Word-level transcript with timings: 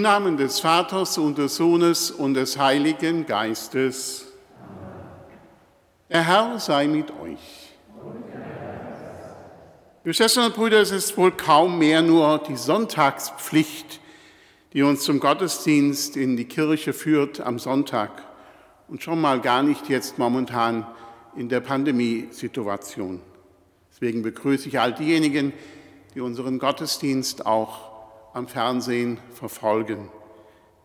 Im 0.00 0.04
Namen 0.04 0.38
des 0.38 0.60
Vaters 0.60 1.18
und 1.18 1.36
des 1.36 1.56
Sohnes 1.56 2.10
und 2.10 2.32
des 2.32 2.56
Heiligen 2.56 3.26
Geistes. 3.26 4.28
Der 6.08 6.26
Herr 6.26 6.58
sei 6.58 6.86
mit 6.86 7.10
euch. 7.10 7.74
Liebe 10.02 10.14
Schwestern 10.14 10.46
und 10.46 10.54
Brüder, 10.54 10.80
es 10.80 10.90
ist 10.90 11.18
wohl 11.18 11.32
kaum 11.32 11.78
mehr 11.78 12.00
nur 12.00 12.38
die 12.38 12.56
Sonntagspflicht, 12.56 14.00
die 14.72 14.82
uns 14.82 15.02
zum 15.02 15.20
Gottesdienst 15.20 16.16
in 16.16 16.38
die 16.38 16.46
Kirche 16.46 16.94
führt 16.94 17.40
am 17.42 17.58
Sonntag 17.58 18.22
und 18.88 19.02
schon 19.02 19.20
mal 19.20 19.38
gar 19.38 19.62
nicht 19.62 19.90
jetzt 19.90 20.16
momentan 20.18 20.86
in 21.36 21.50
der 21.50 21.60
Pandemiesituation. 21.60 23.20
Deswegen 23.90 24.22
begrüße 24.22 24.66
ich 24.66 24.80
all 24.80 24.94
diejenigen, 24.94 25.52
die 26.14 26.22
unseren 26.22 26.58
Gottesdienst 26.58 27.44
auch 27.44 27.89
am 28.32 28.48
Fernsehen 28.48 29.18
verfolgen, 29.34 30.08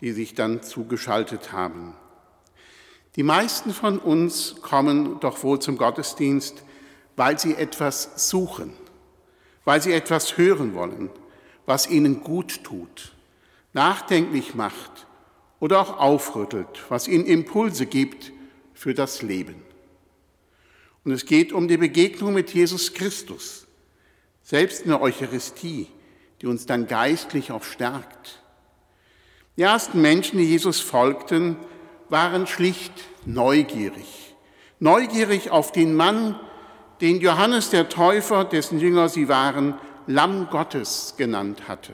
die 0.02 0.12
sich 0.12 0.34
dann 0.34 0.64
zugeschaltet 0.64 1.52
haben. 1.52 1.96
Die 3.16 3.24
meisten 3.24 3.72
von 3.74 3.98
uns 3.98 4.56
kommen 4.62 5.20
doch 5.20 5.44
wohl 5.44 5.60
zum 5.60 5.78
Gottesdienst, 5.78 6.64
weil 7.16 7.40
sie 7.40 7.56
etwas 7.56 8.30
suchen, 8.30 8.74
weil 9.64 9.82
sie 9.82 9.94
etwas 9.94 10.38
hören 10.38 10.74
wollen, 10.74 11.10
was 11.66 11.90
ihnen 11.90 12.22
gut 12.22 12.64
tut, 12.64 13.14
nachdenklich 13.74 14.54
macht 14.56 15.08
oder 15.60 15.80
auch 15.80 15.98
aufrüttelt, 15.98 16.84
was 16.90 17.08
ihnen 17.08 17.26
Impulse 17.26 17.86
gibt 17.86 18.34
für 18.74 18.94
das 18.94 19.22
Leben. 19.22 19.56
Und 21.06 21.12
es 21.12 21.26
geht 21.26 21.54
um 21.54 21.68
die 21.68 21.78
Begegnung 21.78 22.34
mit 22.34 22.54
Jesus 22.54 22.94
Christus, 22.94 23.66
selbst 24.44 24.82
in 24.82 24.90
der 24.90 25.02
Eucharistie 25.02 25.88
die 26.46 26.50
uns 26.50 26.68
dann 26.68 26.86
geistlich 26.86 27.52
auch 27.52 27.64
stärkt. 27.64 28.40
Die 29.58 29.64
ersten 29.64 30.00
Menschen, 30.00 30.38
die 30.38 30.46
Jesus 30.46 30.80
folgten, 30.80 31.56
waren 32.10 32.46
schlicht 32.46 32.94
neugierig. 33.26 34.36
Neugierig 34.80 35.50
auf 35.50 35.72
den 35.72 35.96
Mann, 35.96 36.40
den 37.02 37.20
Johannes 37.20 37.72
der 37.72 37.90
Täufer, 37.90 38.46
dessen 38.46 38.80
Jünger 38.80 39.10
sie 39.10 39.28
waren, 39.28 39.74
Lamm 40.06 40.48
Gottes 40.52 41.16
genannt 41.18 41.68
hatte. 41.68 41.94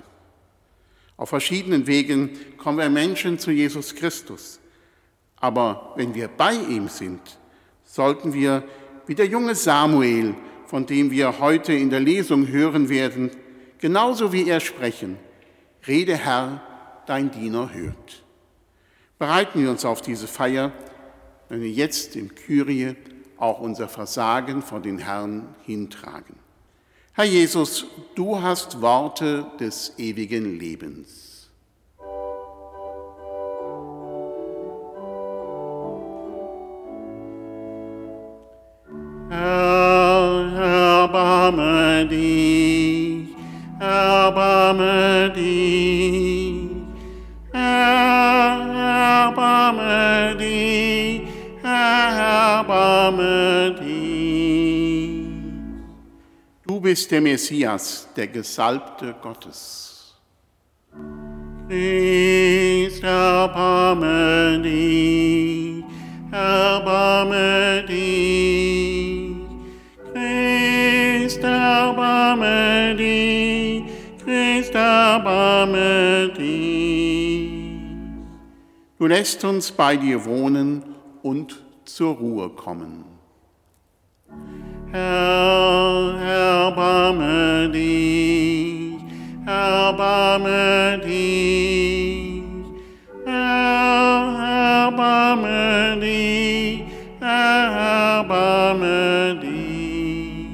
Auf 1.16 1.30
verschiedenen 1.30 1.88
Wegen 1.88 2.32
kommen 2.58 2.78
wir 2.78 2.90
Menschen 2.90 3.40
zu 3.40 3.52
Jesus 3.52 3.96
Christus. 3.96 4.60
Aber 5.38 5.94
wenn 5.96 6.14
wir 6.14 6.28
bei 6.28 6.56
ihm 6.56 6.90
sind, 6.90 7.22
sollten 7.86 8.34
wir 8.34 8.66
wie 9.06 9.16
der 9.16 9.28
junge 9.28 9.56
Samuel, 9.56 10.36
von 10.66 10.86
dem 10.86 11.10
wir 11.10 11.40
heute 11.40 11.72
in 11.72 11.90
der 11.90 12.02
Lesung 12.02 12.50
hören 12.50 12.90
werden, 12.90 13.32
genauso 13.82 14.32
wie 14.32 14.48
er 14.48 14.62
sprechen. 14.62 15.18
Rede 15.86 16.16
Herr, 16.16 16.62
dein 17.08 17.32
Diener 17.32 17.74
hört. 17.74 18.24
Bereiten 19.20 19.62
wir 19.62 19.70
uns 19.70 19.84
auf 19.84 20.02
diese 20.02 20.28
Feier, 20.28 20.72
wenn 21.50 21.62
wir 21.62 21.70
jetzt 21.70 22.16
im 22.16 22.34
Kyrie 22.34 22.96
auch 23.38 23.60
unser 23.60 23.90
Versagen 23.90 24.62
vor 24.62 24.80
den 24.80 25.00
Herrn 25.00 25.54
hintragen. 25.64 26.36
Herr 27.14 27.26
Jesus, 27.26 27.86
du 28.16 28.42
hast 28.42 28.82
Worte 28.82 29.46
des 29.60 29.94
ewigen 29.98 30.58
Lebens. 30.58 31.31
Bist 56.92 57.10
der 57.10 57.22
Messias, 57.22 58.06
der 58.18 58.28
Gesalbte 58.28 59.16
Gottes. 59.22 60.14
Christ, 61.70 63.02
erbarme 63.02 64.62
dich, 64.62 65.86
erbarme 66.34 67.86
dich. 67.88 69.38
Christ, 70.12 71.42
erbarme 71.42 72.94
dich 72.98 73.22
erbarme 74.76 76.30
dich. 76.38 77.52
Du 79.00 79.08
lässt 79.08 79.46
uns 79.46 79.72
bei 79.72 79.96
dir 79.96 80.26
wohnen 80.26 80.84
und 81.24 81.64
zur 81.86 82.16
Ruhe 82.16 82.50
kommen. 82.50 83.06
Herr, 84.92 86.18
erbarme 86.72 87.70
dich, 87.70 88.96
erbarme 89.46 91.02
dich. 91.06 92.44
Herr, 93.26 94.88
erbarme 94.88 96.00
dich, 96.00 96.84
erbarme 97.20 98.20
dich. 99.42 100.48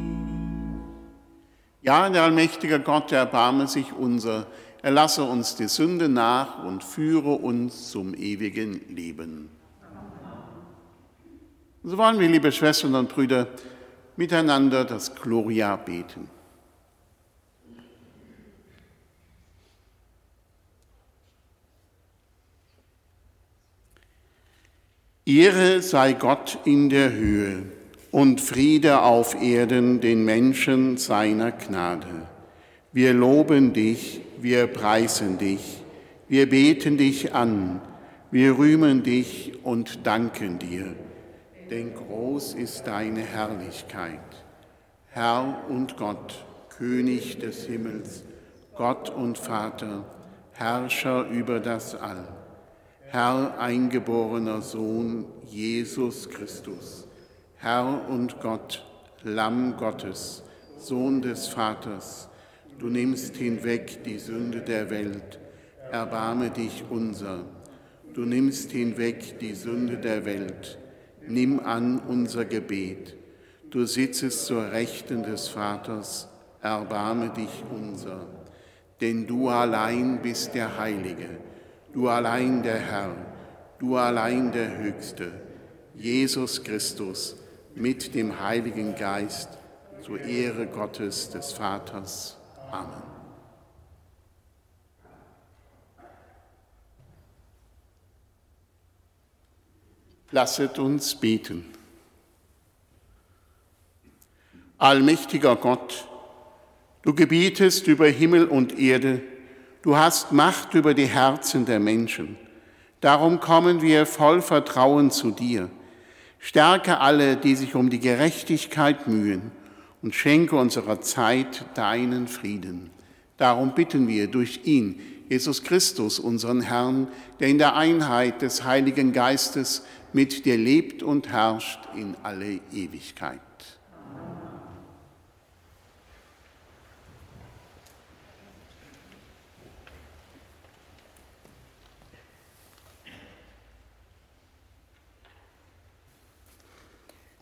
Ja, 1.83 2.09
der 2.09 2.23
allmächtige 2.23 2.79
Gott, 2.79 3.11
erbarme 3.11 3.67
sich 3.67 3.93
unser, 3.93 4.47
er 4.81 4.91
lasse 4.91 5.23
uns 5.23 5.55
die 5.55 5.67
Sünde 5.67 6.09
nach 6.09 6.63
und 6.63 6.83
führe 6.83 7.33
uns 7.33 7.91
zum 7.91 8.15
ewigen 8.15 8.81
Leben. 8.89 9.49
So 11.83 11.95
wollen 11.97 12.19
wir, 12.19 12.27
liebe 12.27 12.51
Schwestern 12.51 12.95
und 12.95 13.07
Brüder, 13.07 13.47
miteinander 14.17 14.83
das 14.83 15.15
Gloria 15.15 15.75
beten. 15.75 16.29
Ehre 25.25 25.81
sei 25.81 26.13
Gott 26.13 26.57
in 26.63 26.89
der 26.89 27.11
Höhe 27.11 27.63
und 28.11 28.39
Friede 28.39 29.01
auf 29.01 29.35
Erden 29.41 29.99
den 29.99 30.23
Menschen 30.23 30.95
seiner 30.95 31.51
Gnade. 31.51 32.07
Wir 32.93 33.13
loben 33.13 33.73
dich, 33.73 34.21
wir 34.39 34.67
preisen 34.67 35.37
dich, 35.37 35.83
wir 36.29 36.49
beten 36.49 36.97
dich 36.97 37.35
an, 37.35 37.81
wir 38.31 38.57
rühmen 38.57 39.03
dich 39.03 39.51
und 39.63 40.07
danken 40.07 40.59
dir, 40.59 40.95
denn 41.69 41.93
groß 41.93 42.53
ist 42.53 42.87
deine 42.87 43.21
Herrlichkeit. 43.21 44.19
Herr 45.07 45.63
und 45.69 45.97
Gott, 45.97 46.45
König 46.69 47.39
des 47.39 47.65
Himmels, 47.65 48.23
Gott 48.75 49.09
und 49.09 49.37
Vater, 49.37 50.05
Herrscher 50.53 51.27
über 51.29 51.59
das 51.59 51.95
All, 51.95 52.27
Herr 53.09 53.59
eingeborener 53.59 54.61
Sohn 54.61 55.25
Jesus 55.45 56.29
Christus. 56.29 57.07
Herr 57.55 58.07
und 58.09 58.39
Gott, 58.41 58.85
Lamm 59.23 59.77
Gottes, 59.77 60.43
Sohn 60.77 61.21
des 61.21 61.47
Vaters, 61.47 62.29
du 62.77 62.87
nimmst 62.87 63.35
hinweg 63.35 64.03
die 64.03 64.19
Sünde 64.19 64.61
der 64.61 64.89
Welt, 64.89 65.39
erbarme 65.91 66.51
dich 66.51 66.83
unser. 66.89 67.45
Du 68.13 68.21
nimmst 68.21 68.71
hinweg 68.71 69.39
die 69.39 69.53
Sünde 69.53 69.97
der 69.97 70.25
Welt, 70.25 70.77
nimm 71.29 71.59
an 71.59 71.99
unser 71.99 72.45
Gebet. 72.45 73.15
Du 73.69 73.85
sitzest 73.85 74.45
zur 74.45 74.71
Rechten 74.71 75.23
des 75.23 75.47
Vaters, 75.49 76.29
erbarme 76.61 77.29
dich 77.29 77.63
unser. 77.69 78.25
Denn 79.01 79.27
du 79.27 79.49
allein 79.49 80.21
bist 80.21 80.55
der 80.55 80.77
Heilige, 80.77 81.29
du 81.93 82.07
allein 82.07 82.63
der 82.63 82.79
Herr, 82.79 83.15
du 83.79 83.95
allein 83.95 84.51
der 84.51 84.77
Höchste, 84.77 85.31
Jesus 85.95 86.63
Christus, 86.63 87.35
mit 87.75 88.15
dem 88.15 88.41
Heiligen 88.41 88.95
Geist 88.95 89.49
zur 90.03 90.19
Ehre 90.19 90.65
Gottes 90.65 91.29
des 91.29 91.51
Vaters. 91.51 92.37
Amen. 92.71 93.16
Lasset 100.31 100.79
uns 100.79 101.15
beten. 101.15 101.65
Allmächtiger 104.77 105.55
Gott, 105.55 106.07
du 107.01 107.13
gebietest 107.13 107.87
über 107.87 108.07
Himmel 108.07 108.45
und 108.45 108.77
Erde, 108.77 109.21
du 109.81 109.95
hast 109.95 110.31
Macht 110.31 110.73
über 110.73 110.93
die 110.93 111.07
Herzen 111.07 111.65
der 111.65 111.79
Menschen. 111.79 112.37
Darum 113.01 113.39
kommen 113.39 113.81
wir 113.81 114.05
voll 114.05 114.41
Vertrauen 114.41 115.11
zu 115.11 115.31
dir 115.31 115.69
Stärke 116.39 116.99
alle, 116.99 117.35
die 117.35 117.55
sich 117.55 117.75
um 117.75 117.89
die 117.89 117.99
Gerechtigkeit 117.99 119.07
mühen 119.07 119.51
und 120.01 120.15
schenke 120.15 120.55
unserer 120.55 121.01
Zeit 121.01 121.65
deinen 121.73 122.27
Frieden. 122.27 122.89
Darum 123.37 123.73
bitten 123.73 124.07
wir 124.07 124.27
durch 124.27 124.61
ihn, 124.63 124.99
Jesus 125.29 125.63
Christus, 125.63 126.19
unseren 126.19 126.61
Herrn, 126.61 127.07
der 127.39 127.49
in 127.49 127.57
der 127.57 127.75
Einheit 127.75 128.41
des 128.41 128.63
Heiligen 128.63 129.11
Geistes 129.11 129.83
mit 130.13 130.45
dir 130.45 130.57
lebt 130.57 131.03
und 131.03 131.29
herrscht 131.29 131.79
in 131.95 132.15
alle 132.23 132.59
Ewigkeit. 132.71 133.39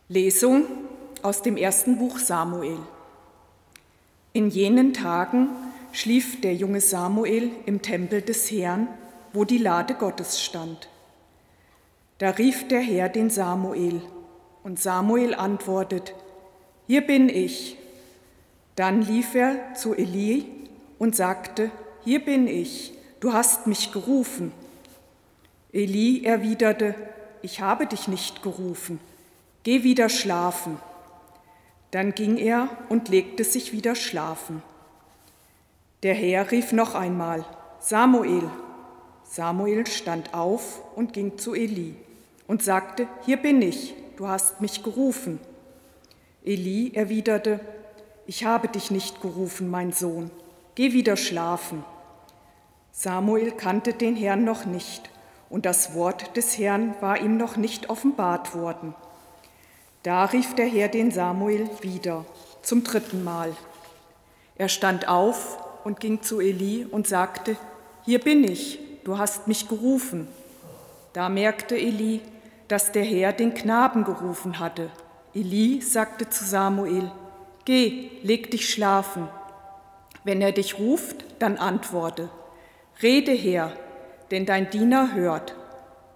Lesung 0.08 0.64
aus 1.22 1.42
dem 1.42 1.56
ersten 1.56 1.98
Buch 1.98 2.18
Samuel. 2.20 2.78
In 4.32 4.50
jenen 4.50 4.92
Tagen 4.92 5.48
schlief 5.90 6.40
der 6.40 6.54
junge 6.54 6.80
Samuel 6.80 7.50
im 7.66 7.82
Tempel 7.82 8.22
des 8.22 8.50
Herrn, 8.50 8.86
wo 9.32 9.44
die 9.44 9.58
Lade 9.58 9.94
Gottes 9.94 10.40
stand. 10.40 10.88
Da 12.18 12.30
rief 12.30 12.66
der 12.68 12.80
Herr 12.80 13.10
den 13.10 13.28
Samuel, 13.28 14.00
und 14.62 14.80
Samuel 14.80 15.34
antwortet, 15.34 16.14
Hier 16.86 17.06
bin 17.06 17.28
ich. 17.28 17.76
Dann 18.74 19.02
lief 19.02 19.34
er 19.34 19.74
zu 19.74 19.94
Eli 19.94 20.46
und 20.98 21.14
sagte, 21.14 21.70
Hier 22.04 22.24
bin 22.24 22.48
ich, 22.48 22.94
du 23.20 23.34
hast 23.34 23.66
mich 23.66 23.92
gerufen. 23.92 24.50
Eli 25.72 26.24
erwiderte, 26.24 26.94
Ich 27.42 27.60
habe 27.60 27.86
dich 27.86 28.08
nicht 28.08 28.42
gerufen, 28.42 28.98
geh 29.62 29.82
wieder 29.82 30.08
schlafen. 30.08 30.80
Dann 31.90 32.14
ging 32.14 32.38
er 32.38 32.70
und 32.88 33.10
legte 33.10 33.44
sich 33.44 33.72
wieder 33.72 33.94
schlafen. 33.94 34.62
Der 36.02 36.14
Herr 36.14 36.50
rief 36.50 36.72
noch 36.72 36.94
einmal, 36.94 37.44
Samuel. 37.78 38.50
Samuel 39.22 39.86
stand 39.86 40.32
auf 40.32 40.80
und 40.96 41.12
ging 41.12 41.36
zu 41.36 41.54
Eli 41.54 41.94
und 42.46 42.62
sagte, 42.62 43.08
Hier 43.24 43.36
bin 43.36 43.62
ich, 43.62 43.94
du 44.16 44.28
hast 44.28 44.60
mich 44.60 44.82
gerufen. 44.82 45.40
Eli 46.44 46.92
erwiderte, 46.94 47.60
Ich 48.26 48.44
habe 48.44 48.68
dich 48.68 48.90
nicht 48.90 49.20
gerufen, 49.20 49.68
mein 49.68 49.92
Sohn, 49.92 50.30
geh 50.74 50.92
wieder 50.92 51.16
schlafen. 51.16 51.84
Samuel 52.92 53.52
kannte 53.52 53.92
den 53.92 54.16
Herrn 54.16 54.44
noch 54.44 54.64
nicht, 54.64 55.10
und 55.50 55.66
das 55.66 55.94
Wort 55.94 56.36
des 56.36 56.58
Herrn 56.58 56.94
war 57.00 57.20
ihm 57.20 57.36
noch 57.36 57.56
nicht 57.56 57.90
offenbart 57.90 58.54
worden. 58.54 58.94
Da 60.02 60.24
rief 60.24 60.54
der 60.54 60.66
Herr 60.66 60.88
den 60.88 61.10
Samuel 61.10 61.68
wieder, 61.80 62.24
zum 62.62 62.84
dritten 62.84 63.22
Mal. 63.22 63.54
Er 64.56 64.68
stand 64.68 65.08
auf 65.08 65.58
und 65.84 66.00
ging 66.00 66.22
zu 66.22 66.40
Eli 66.40 66.86
und 66.90 67.06
sagte, 67.06 67.56
Hier 68.04 68.20
bin 68.20 68.44
ich, 68.44 68.78
du 69.04 69.18
hast 69.18 69.46
mich 69.48 69.68
gerufen. 69.68 70.28
Da 71.12 71.28
merkte 71.28 71.76
Eli, 71.76 72.20
dass 72.68 72.92
der 72.92 73.04
Herr 73.04 73.32
den 73.32 73.54
Knaben 73.54 74.04
gerufen 74.04 74.58
hatte. 74.58 74.90
Eli 75.34 75.80
sagte 75.80 76.28
zu 76.28 76.44
Samuel, 76.44 77.10
Geh, 77.64 78.10
leg 78.22 78.50
dich 78.50 78.70
schlafen. 78.70 79.28
Wenn 80.24 80.40
er 80.40 80.52
dich 80.52 80.78
ruft, 80.78 81.24
dann 81.40 81.58
antworte, 81.58 82.30
Rede 83.02 83.32
her, 83.32 83.72
denn 84.30 84.46
dein 84.46 84.70
Diener 84.70 85.14
hört. 85.14 85.54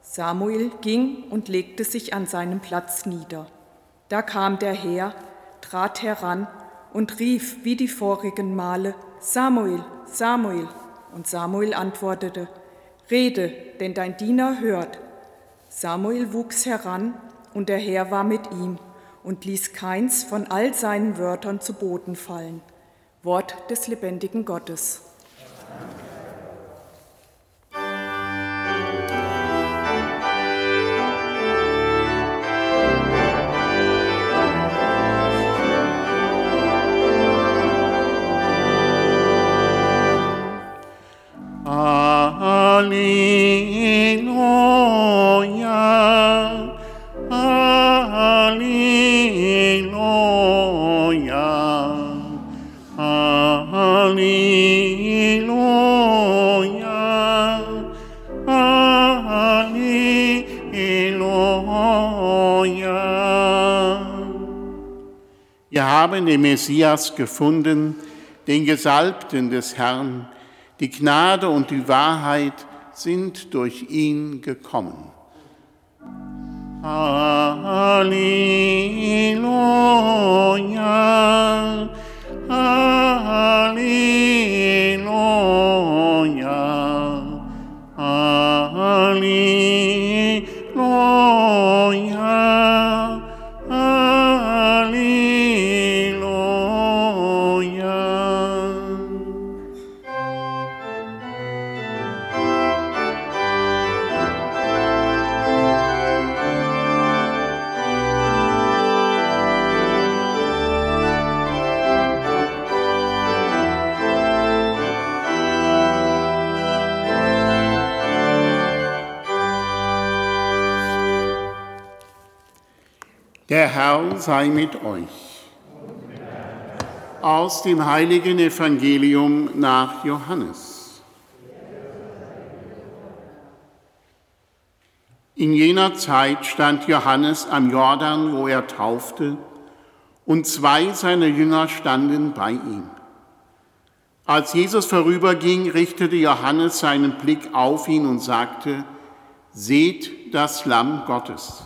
Samuel 0.00 0.70
ging 0.80 1.24
und 1.30 1.48
legte 1.48 1.84
sich 1.84 2.14
an 2.14 2.26
seinem 2.26 2.60
Platz 2.60 3.04
nieder. 3.06 3.46
Da 4.08 4.22
kam 4.22 4.58
der 4.58 4.72
Herr, 4.72 5.14
trat 5.60 6.02
heran 6.02 6.48
und 6.92 7.18
rief 7.20 7.64
wie 7.64 7.76
die 7.76 7.88
vorigen 7.88 8.56
Male, 8.56 8.94
Samuel, 9.20 9.84
Samuel. 10.06 10.68
Und 11.14 11.26
Samuel 11.26 11.74
antwortete, 11.74 12.48
Rede, 13.10 13.52
denn 13.80 13.94
dein 13.94 14.16
Diener 14.16 14.60
hört. 14.60 14.98
Samuel 15.72 16.32
wuchs 16.32 16.66
heran, 16.66 17.14
und 17.54 17.68
der 17.68 17.78
Herr 17.78 18.10
war 18.10 18.24
mit 18.24 18.50
ihm 18.50 18.78
und 19.22 19.44
ließ 19.44 19.72
keins 19.72 20.24
von 20.24 20.48
all 20.48 20.74
seinen 20.74 21.16
Wörtern 21.16 21.60
zu 21.60 21.74
Boden 21.74 22.16
fallen. 22.16 22.60
Wort 23.22 23.54
des 23.70 23.86
lebendigen 23.86 24.44
Gottes. 24.44 25.02
Haben 66.00 66.24
den 66.24 66.40
Messias 66.40 67.14
gefunden, 67.14 67.94
den 68.46 68.64
Gesalbten 68.64 69.50
des 69.50 69.76
Herrn. 69.76 70.26
Die 70.80 70.88
Gnade 70.88 71.50
und 71.50 71.70
die 71.70 71.86
Wahrheit 71.86 72.54
sind 72.94 73.52
durch 73.52 73.90
ihn 73.90 74.40
gekommen. 74.40 75.10
Halleluja, 76.82 78.00
Halleluja, 82.48 84.00
Halleluja. 87.98 89.59
Der 123.50 123.66
Herr 123.66 124.16
sei 124.20 124.46
mit 124.46 124.84
euch. 124.84 125.08
Aus 127.20 127.64
dem 127.64 127.84
heiligen 127.84 128.38
Evangelium 128.38 129.50
nach 129.58 130.04
Johannes. 130.04 131.02
In 135.34 135.52
jener 135.52 135.94
Zeit 135.94 136.46
stand 136.46 136.86
Johannes 136.86 137.48
am 137.48 137.72
Jordan, 137.72 138.36
wo 138.36 138.46
er 138.46 138.68
taufte, 138.68 139.36
und 140.24 140.46
zwei 140.46 140.92
seiner 140.92 141.26
Jünger 141.26 141.66
standen 141.66 142.32
bei 142.32 142.52
ihm. 142.52 142.84
Als 144.26 144.52
Jesus 144.54 144.86
vorüberging, 144.86 145.68
richtete 145.68 146.14
Johannes 146.14 146.78
seinen 146.78 147.18
Blick 147.18 147.52
auf 147.52 147.88
ihn 147.88 148.06
und 148.06 148.20
sagte, 148.20 148.84
Seht 149.52 150.32
das 150.32 150.66
Lamm 150.66 151.02
Gottes. 151.04 151.64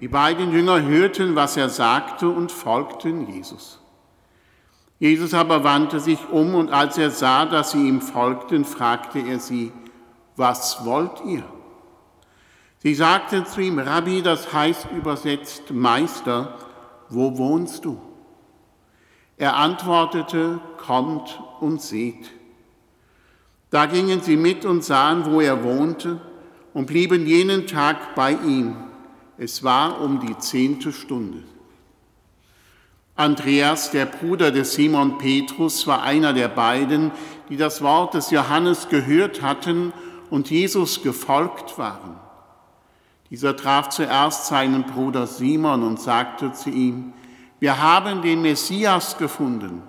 Die 0.00 0.08
beiden 0.08 0.50
Jünger 0.50 0.82
hörten, 0.82 1.36
was 1.36 1.56
er 1.56 1.68
sagte 1.68 2.28
und 2.28 2.50
folgten 2.50 3.30
Jesus. 3.30 3.78
Jesus 4.98 5.34
aber 5.34 5.62
wandte 5.64 6.00
sich 6.00 6.18
um 6.30 6.54
und 6.54 6.70
als 6.70 6.98
er 6.98 7.10
sah, 7.10 7.46
dass 7.46 7.72
sie 7.72 7.86
ihm 7.86 8.00
folgten, 8.00 8.64
fragte 8.64 9.18
er 9.18 9.38
sie, 9.38 9.72
was 10.36 10.84
wollt 10.84 11.22
ihr? 11.26 11.44
Sie 12.78 12.94
sagten 12.94 13.44
zu 13.44 13.60
ihm, 13.60 13.78
Rabbi, 13.78 14.22
das 14.22 14.52
heißt 14.52 14.88
übersetzt 14.96 15.70
Meister, 15.70 16.54
wo 17.10 17.36
wohnst 17.36 17.84
du? 17.84 18.00
Er 19.36 19.56
antwortete, 19.56 20.60
kommt 20.78 21.40
und 21.60 21.82
seht. 21.82 22.30
Da 23.70 23.86
gingen 23.86 24.20
sie 24.20 24.36
mit 24.36 24.64
und 24.64 24.82
sahen, 24.82 25.26
wo 25.26 25.40
er 25.40 25.62
wohnte 25.62 26.20
und 26.74 26.86
blieben 26.86 27.26
jenen 27.26 27.66
Tag 27.66 28.14
bei 28.14 28.32
ihm. 28.32 28.76
Es 29.42 29.64
war 29.64 30.02
um 30.02 30.20
die 30.20 30.36
zehnte 30.36 30.92
Stunde. 30.92 31.42
Andreas, 33.16 33.90
der 33.90 34.04
Bruder 34.04 34.50
des 34.50 34.74
Simon 34.74 35.16
Petrus, 35.16 35.86
war 35.86 36.02
einer 36.02 36.34
der 36.34 36.48
beiden, 36.48 37.10
die 37.48 37.56
das 37.56 37.80
Wort 37.80 38.12
des 38.12 38.30
Johannes 38.30 38.90
gehört 38.90 39.40
hatten 39.40 39.94
und 40.28 40.50
Jesus 40.50 41.02
gefolgt 41.02 41.78
waren. 41.78 42.16
Dieser 43.30 43.56
traf 43.56 43.88
zuerst 43.88 44.46
seinen 44.46 44.84
Bruder 44.84 45.26
Simon 45.26 45.84
und 45.84 45.98
sagte 45.98 46.52
zu 46.52 46.68
ihm, 46.68 47.14
wir 47.60 47.80
haben 47.80 48.20
den 48.20 48.42
Messias 48.42 49.16
gefunden. 49.16 49.82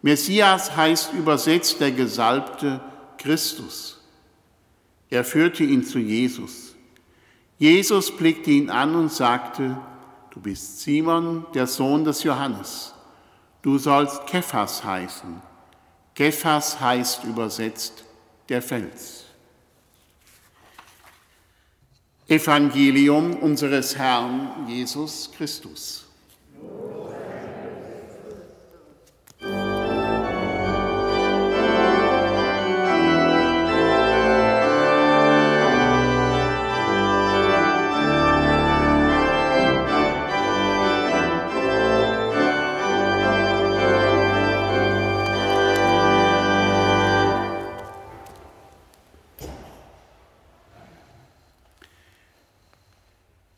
Messias 0.00 0.76
heißt 0.76 1.12
übersetzt 1.12 1.80
der 1.80 1.92
Gesalbte 1.92 2.80
Christus. 3.16 4.00
Er 5.08 5.22
führte 5.22 5.62
ihn 5.62 5.84
zu 5.84 6.00
Jesus. 6.00 6.71
Jesus 7.62 8.10
blickte 8.10 8.50
ihn 8.50 8.70
an 8.70 8.96
und 8.96 9.12
sagte, 9.12 9.78
Du 10.30 10.40
bist 10.40 10.80
Simon, 10.80 11.46
der 11.54 11.68
Sohn 11.68 12.04
des 12.04 12.24
Johannes. 12.24 12.92
Du 13.62 13.78
sollst 13.78 14.26
Kephas 14.26 14.82
heißen. 14.82 15.40
Kephas 16.12 16.80
heißt 16.80 17.22
übersetzt 17.22 18.02
der 18.48 18.62
Fels. 18.62 19.26
Evangelium 22.26 23.36
unseres 23.36 23.96
Herrn 23.96 24.66
Jesus 24.66 25.30
Christus. 25.30 26.06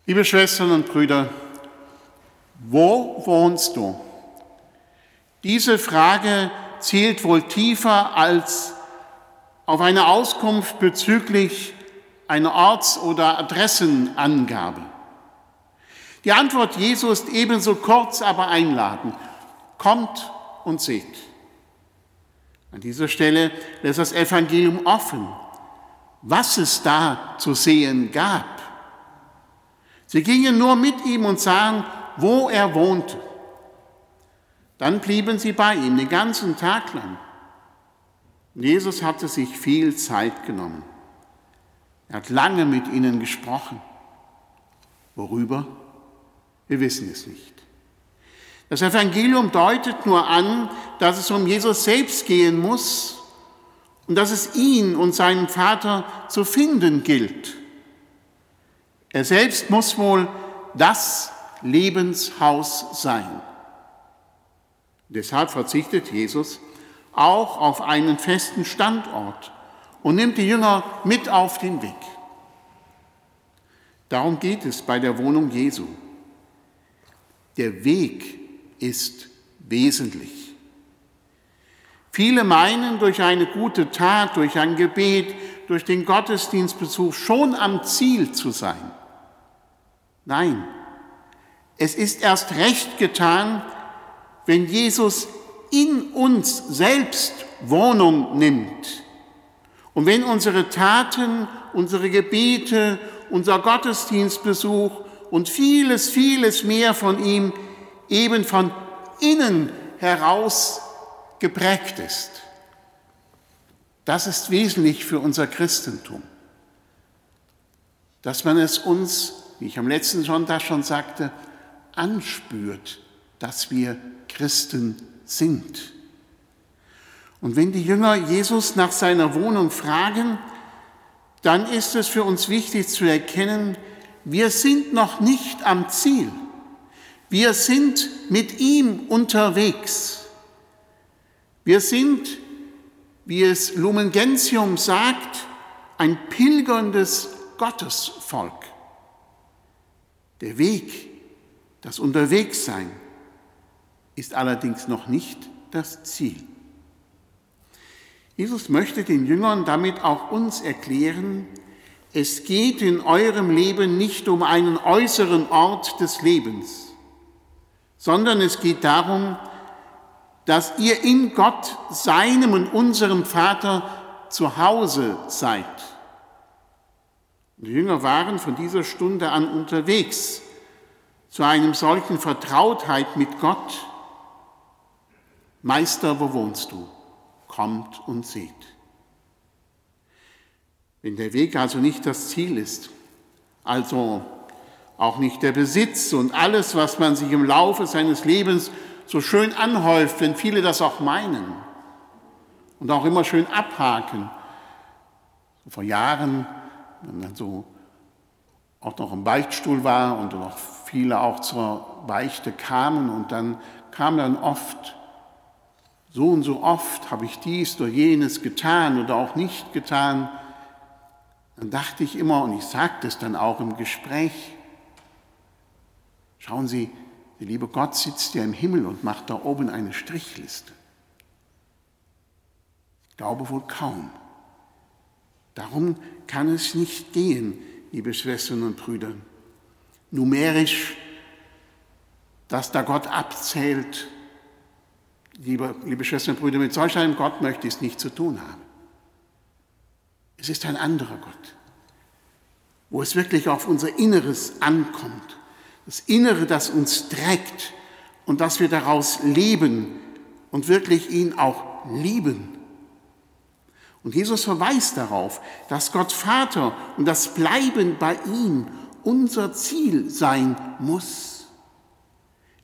Liebe 0.06 0.22
Schwestern 0.22 0.70
und 0.70 0.86
Brüder, 0.86 1.30
wo 2.58 3.22
wohnst 3.24 3.74
du? 3.74 3.98
Diese 5.42 5.78
Frage 5.78 6.50
zielt 6.78 7.24
wohl 7.24 7.40
tiefer 7.42 8.14
als 8.14 8.74
auf 9.64 9.80
eine 9.80 10.06
Auskunft 10.06 10.78
bezüglich 10.78 11.72
einer 12.28 12.52
Orts- 12.54 12.98
oder 12.98 13.38
Adressenangabe. 13.38 14.82
Die 16.24 16.32
Antwort 16.32 16.76
Jesu 16.76 17.10
ist 17.10 17.30
ebenso 17.30 17.74
kurz, 17.74 18.20
aber 18.20 18.48
einladend. 18.48 19.14
Kommt 19.78 20.30
und 20.64 20.82
seht. 20.82 21.16
An 22.72 22.80
dieser 22.80 23.08
Stelle 23.08 23.50
lässt 23.82 23.98
das 23.98 24.12
Evangelium 24.12 24.84
offen, 24.84 25.28
was 26.20 26.58
es 26.58 26.82
da 26.82 27.36
zu 27.38 27.54
sehen 27.54 28.12
gab. 28.12 28.53
Sie 30.14 30.22
gingen 30.22 30.58
nur 30.58 30.76
mit 30.76 31.04
ihm 31.06 31.24
und 31.24 31.40
sahen, 31.40 31.82
wo 32.18 32.48
er 32.48 32.72
wohnte. 32.72 33.18
Dann 34.78 35.00
blieben 35.00 35.40
sie 35.40 35.50
bei 35.50 35.74
ihm 35.74 35.96
den 35.96 36.08
ganzen 36.08 36.56
Tag 36.56 36.94
lang. 36.94 37.18
Jesus 38.54 39.02
hatte 39.02 39.26
sich 39.26 39.58
viel 39.58 39.96
Zeit 39.96 40.46
genommen. 40.46 40.84
Er 42.08 42.18
hat 42.18 42.30
lange 42.30 42.64
mit 42.64 42.86
ihnen 42.86 43.18
gesprochen. 43.18 43.82
Worüber? 45.16 45.66
Wir 46.68 46.78
wissen 46.78 47.10
es 47.10 47.26
nicht. 47.26 47.64
Das 48.68 48.82
Evangelium 48.82 49.50
deutet 49.50 50.06
nur 50.06 50.28
an, 50.28 50.70
dass 51.00 51.18
es 51.18 51.28
um 51.32 51.44
Jesus 51.44 51.82
selbst 51.82 52.24
gehen 52.26 52.60
muss 52.60 53.20
und 54.06 54.14
dass 54.14 54.30
es 54.30 54.54
ihn 54.54 54.94
und 54.94 55.12
seinen 55.12 55.48
Vater 55.48 56.04
zu 56.28 56.44
finden 56.44 57.02
gilt. 57.02 57.63
Er 59.14 59.24
selbst 59.24 59.70
muss 59.70 59.96
wohl 59.96 60.26
das 60.74 61.30
Lebenshaus 61.62 63.00
sein. 63.00 63.40
Deshalb 65.08 65.52
verzichtet 65.52 66.10
Jesus 66.10 66.58
auch 67.12 67.58
auf 67.58 67.80
einen 67.80 68.18
festen 68.18 68.64
Standort 68.64 69.52
und 70.02 70.16
nimmt 70.16 70.36
die 70.36 70.48
Jünger 70.48 70.82
mit 71.04 71.28
auf 71.28 71.58
den 71.58 71.80
Weg. 71.80 71.94
Darum 74.08 74.40
geht 74.40 74.64
es 74.64 74.82
bei 74.82 74.98
der 74.98 75.16
Wohnung 75.16 75.48
Jesu. 75.48 75.86
Der 77.56 77.84
Weg 77.84 78.40
ist 78.80 79.28
wesentlich. 79.60 80.56
Viele 82.10 82.42
meinen, 82.42 82.98
durch 82.98 83.22
eine 83.22 83.46
gute 83.46 83.92
Tat, 83.92 84.36
durch 84.36 84.58
ein 84.58 84.74
Gebet, 84.74 85.36
durch 85.68 85.84
den 85.84 86.04
Gottesdienstbesuch 86.04 87.14
schon 87.14 87.54
am 87.54 87.84
Ziel 87.84 88.32
zu 88.32 88.50
sein. 88.50 88.90
Nein, 90.24 90.64
es 91.76 91.94
ist 91.94 92.22
erst 92.22 92.54
recht 92.54 92.98
getan, 92.98 93.62
wenn 94.46 94.66
Jesus 94.66 95.28
in 95.70 96.12
uns 96.12 96.58
selbst 96.68 97.32
Wohnung 97.62 98.38
nimmt. 98.38 99.02
Und 99.92 100.06
wenn 100.06 100.24
unsere 100.24 100.68
Taten, 100.68 101.48
unsere 101.72 102.10
Gebete, 102.10 102.98
unser 103.30 103.58
Gottesdienstbesuch 103.58 104.92
und 105.30 105.48
vieles, 105.48 106.10
vieles 106.10 106.64
mehr 106.64 106.94
von 106.94 107.22
ihm 107.24 107.52
eben 108.08 108.44
von 108.44 108.70
innen 109.20 109.72
heraus 109.98 110.80
geprägt 111.38 111.98
ist. 111.98 112.30
Das 114.04 114.26
ist 114.26 114.50
wesentlich 114.50 115.04
für 115.04 115.18
unser 115.18 115.46
Christentum, 115.46 116.22
dass 118.22 118.44
man 118.44 118.58
es 118.58 118.78
uns 118.78 119.43
wie 119.64 119.68
ich 119.68 119.78
am 119.78 119.88
letzten 119.88 120.22
Sonntag 120.22 120.60
schon 120.60 120.82
sagte, 120.82 121.32
anspürt, 121.94 123.00
dass 123.38 123.70
wir 123.70 123.96
Christen 124.28 124.96
sind. 125.24 125.94
Und 127.40 127.56
wenn 127.56 127.72
die 127.72 127.82
Jünger 127.82 128.14
Jesus 128.14 128.76
nach 128.76 128.92
seiner 128.92 129.34
Wohnung 129.34 129.70
fragen, 129.70 130.36
dann 131.40 131.64
ist 131.64 131.94
es 131.94 132.08
für 132.08 132.24
uns 132.24 132.50
wichtig 132.50 132.88
zu 132.88 133.06
erkennen, 133.06 133.78
wir 134.26 134.50
sind 134.50 134.92
noch 134.92 135.20
nicht 135.20 135.64
am 135.64 135.88
Ziel. 135.88 136.30
Wir 137.30 137.54
sind 137.54 138.06
mit 138.28 138.60
ihm 138.60 139.06
unterwegs. 139.08 140.26
Wir 141.64 141.80
sind, 141.80 142.28
wie 143.24 143.42
es 143.42 143.76
Lumen 143.76 144.12
Gentium 144.12 144.76
sagt, 144.76 145.38
ein 145.96 146.18
pilgerndes 146.28 147.30
Gottesvolk. 147.56 148.63
Der 150.40 150.58
Weg, 150.58 151.10
das 151.80 151.98
Unterwegssein, 151.98 152.90
ist 154.16 154.34
allerdings 154.34 154.88
noch 154.88 155.06
nicht 155.06 155.48
das 155.70 156.02
Ziel. 156.04 156.36
Jesus 158.36 158.68
möchte 158.68 159.04
den 159.04 159.26
Jüngern 159.26 159.64
damit 159.64 160.02
auch 160.02 160.30
uns 160.32 160.60
erklären, 160.60 161.46
es 162.12 162.44
geht 162.44 162.80
in 162.80 163.00
eurem 163.00 163.50
Leben 163.50 163.98
nicht 163.98 164.28
um 164.28 164.44
einen 164.44 164.76
äußeren 164.76 165.48
Ort 165.50 166.00
des 166.00 166.22
Lebens, 166.22 166.92
sondern 167.98 168.40
es 168.40 168.60
geht 168.60 168.84
darum, 168.84 169.36
dass 170.44 170.78
ihr 170.78 171.02
in 171.02 171.34
Gott, 171.34 171.76
seinem 171.90 172.52
und 172.52 172.68
unserem 172.68 173.24
Vater, 173.24 174.26
zu 174.30 174.56
Hause 174.56 175.16
seid. 175.28 175.64
Die 177.56 177.70
Jünger 177.70 178.02
waren 178.02 178.38
von 178.38 178.56
dieser 178.56 178.82
Stunde 178.84 179.30
an 179.30 179.48
unterwegs 179.48 180.42
zu 181.30 181.42
einem 181.44 181.74
solchen 181.74 182.18
Vertrautheit 182.18 183.16
mit 183.16 183.40
Gott. 183.40 183.86
Meister, 185.62 186.20
wo 186.20 186.32
wohnst 186.32 186.72
du? 186.72 186.88
Kommt 187.48 188.00
und 188.06 188.26
seht. 188.26 188.50
Wenn 191.02 191.16
der 191.16 191.32
Weg 191.32 191.56
also 191.56 191.78
nicht 191.78 192.06
das 192.06 192.28
Ziel 192.28 192.58
ist, 192.58 192.90
also 193.62 194.22
auch 194.96 195.18
nicht 195.18 195.42
der 195.42 195.52
Besitz 195.52 196.12
und 196.12 196.34
alles, 196.34 196.74
was 196.74 196.98
man 196.98 197.16
sich 197.16 197.30
im 197.30 197.44
Laufe 197.44 197.86
seines 197.86 198.24
Lebens 198.24 198.70
so 199.06 199.20
schön 199.20 199.52
anhäuft, 199.52 200.20
wenn 200.20 200.34
viele 200.34 200.62
das 200.62 200.80
auch 200.80 201.00
meinen 201.00 201.52
und 202.80 202.90
auch 202.90 203.04
immer 203.04 203.24
schön 203.24 203.46
abhaken. 203.48 204.30
Vor 205.68 205.82
Jahren 205.82 206.46
wenn 207.06 207.20
man 207.20 207.34
so 207.34 207.64
auch 208.80 208.98
noch 208.98 209.12
im 209.12 209.24
Beichtstuhl 209.24 209.82
war 209.82 210.18
und 210.18 210.32
noch 210.32 210.58
viele 210.58 211.20
auch 211.20 211.40
zur 211.40 212.04
Beichte 212.06 212.52
kamen 212.52 213.08
und 213.08 213.32
dann 213.32 213.58
kam 213.90 214.18
dann 214.18 214.36
oft, 214.36 214.96
so 216.12 216.30
und 216.30 216.42
so 216.42 216.62
oft 216.62 217.10
habe 217.10 217.24
ich 217.24 217.38
dies 217.40 217.80
oder 217.80 217.88
jenes 217.88 218.42
getan 218.42 219.02
oder 219.02 219.16
auch 219.16 219.34
nicht 219.36 219.72
getan. 219.72 220.28
Dann 221.56 221.70
dachte 221.70 222.04
ich 222.04 222.16
immer, 222.16 222.42
und 222.44 222.58
ich 222.58 222.64
sagte 222.64 223.06
es 223.06 223.18
dann 223.18 223.36
auch 223.36 223.60
im 223.60 223.76
Gespräch, 223.76 224.32
schauen 226.38 226.68
Sie, 226.68 226.90
Der 227.40 227.46
liebe 227.48 227.66
Gott 227.66 227.96
sitzt 227.96 228.34
ja 228.34 228.44
im 228.44 228.52
Himmel 228.52 228.86
und 228.86 229.02
macht 229.02 229.28
da 229.28 229.34
oben 229.42 229.68
eine 229.68 229.92
Strichliste. 229.92 230.72
Ich 233.10 233.16
glaube 233.16 233.48
wohl 233.48 233.62
kaum. 233.66 234.10
Darum 235.54 235.96
kann 236.26 236.48
es 236.48 236.74
nicht 236.74 237.12
gehen, 237.12 237.58
liebe 237.92 238.12
Schwestern 238.12 238.62
und 238.62 238.76
Brüder. 238.76 239.12
Numerisch, 240.10 240.96
dass 242.48 242.72
da 242.72 242.82
Gott 242.82 243.06
abzählt, 243.06 244.08
liebe, 245.38 245.74
liebe 245.84 246.04
Schwestern 246.04 246.34
und 246.34 246.40
Brüder, 246.40 246.58
mit 246.58 246.72
solch 246.72 246.96
einem 246.96 247.16
Gott 247.16 247.40
möchte 247.40 247.66
ich 247.66 247.74
es 247.74 247.80
nicht 247.80 248.00
zu 248.00 248.10
tun 248.10 248.40
haben. 248.40 248.62
Es 250.36 250.48
ist 250.48 250.66
ein 250.66 250.76
anderer 250.76 251.16
Gott, 251.16 251.56
wo 252.90 253.00
es 253.00 253.16
wirklich 253.16 253.48
auf 253.48 253.66
unser 253.68 253.98
Inneres 253.98 254.60
ankommt. 254.60 255.38
Das 255.86 256.00
Innere, 256.00 256.46
das 256.46 256.70
uns 256.70 257.08
trägt 257.08 257.72
und 258.26 258.40
dass 258.40 258.60
wir 258.60 258.68
daraus 258.68 259.22
leben 259.22 260.00
und 260.50 260.68
wirklich 260.68 261.10
ihn 261.10 261.38
auch 261.38 261.86
lieben. 261.90 262.53
Und 264.04 264.14
Jesus 264.14 264.44
verweist 264.44 264.98
darauf, 264.98 265.40
dass 265.70 265.90
Gott 265.90 266.12
Vater 266.12 266.76
und 266.98 267.06
das 267.06 267.28
Bleiben 267.28 267.96
bei 267.98 268.16
ihm 268.26 268.66
unser 269.02 269.54
Ziel 269.54 270.10
sein 270.10 270.56
muss. 270.78 271.46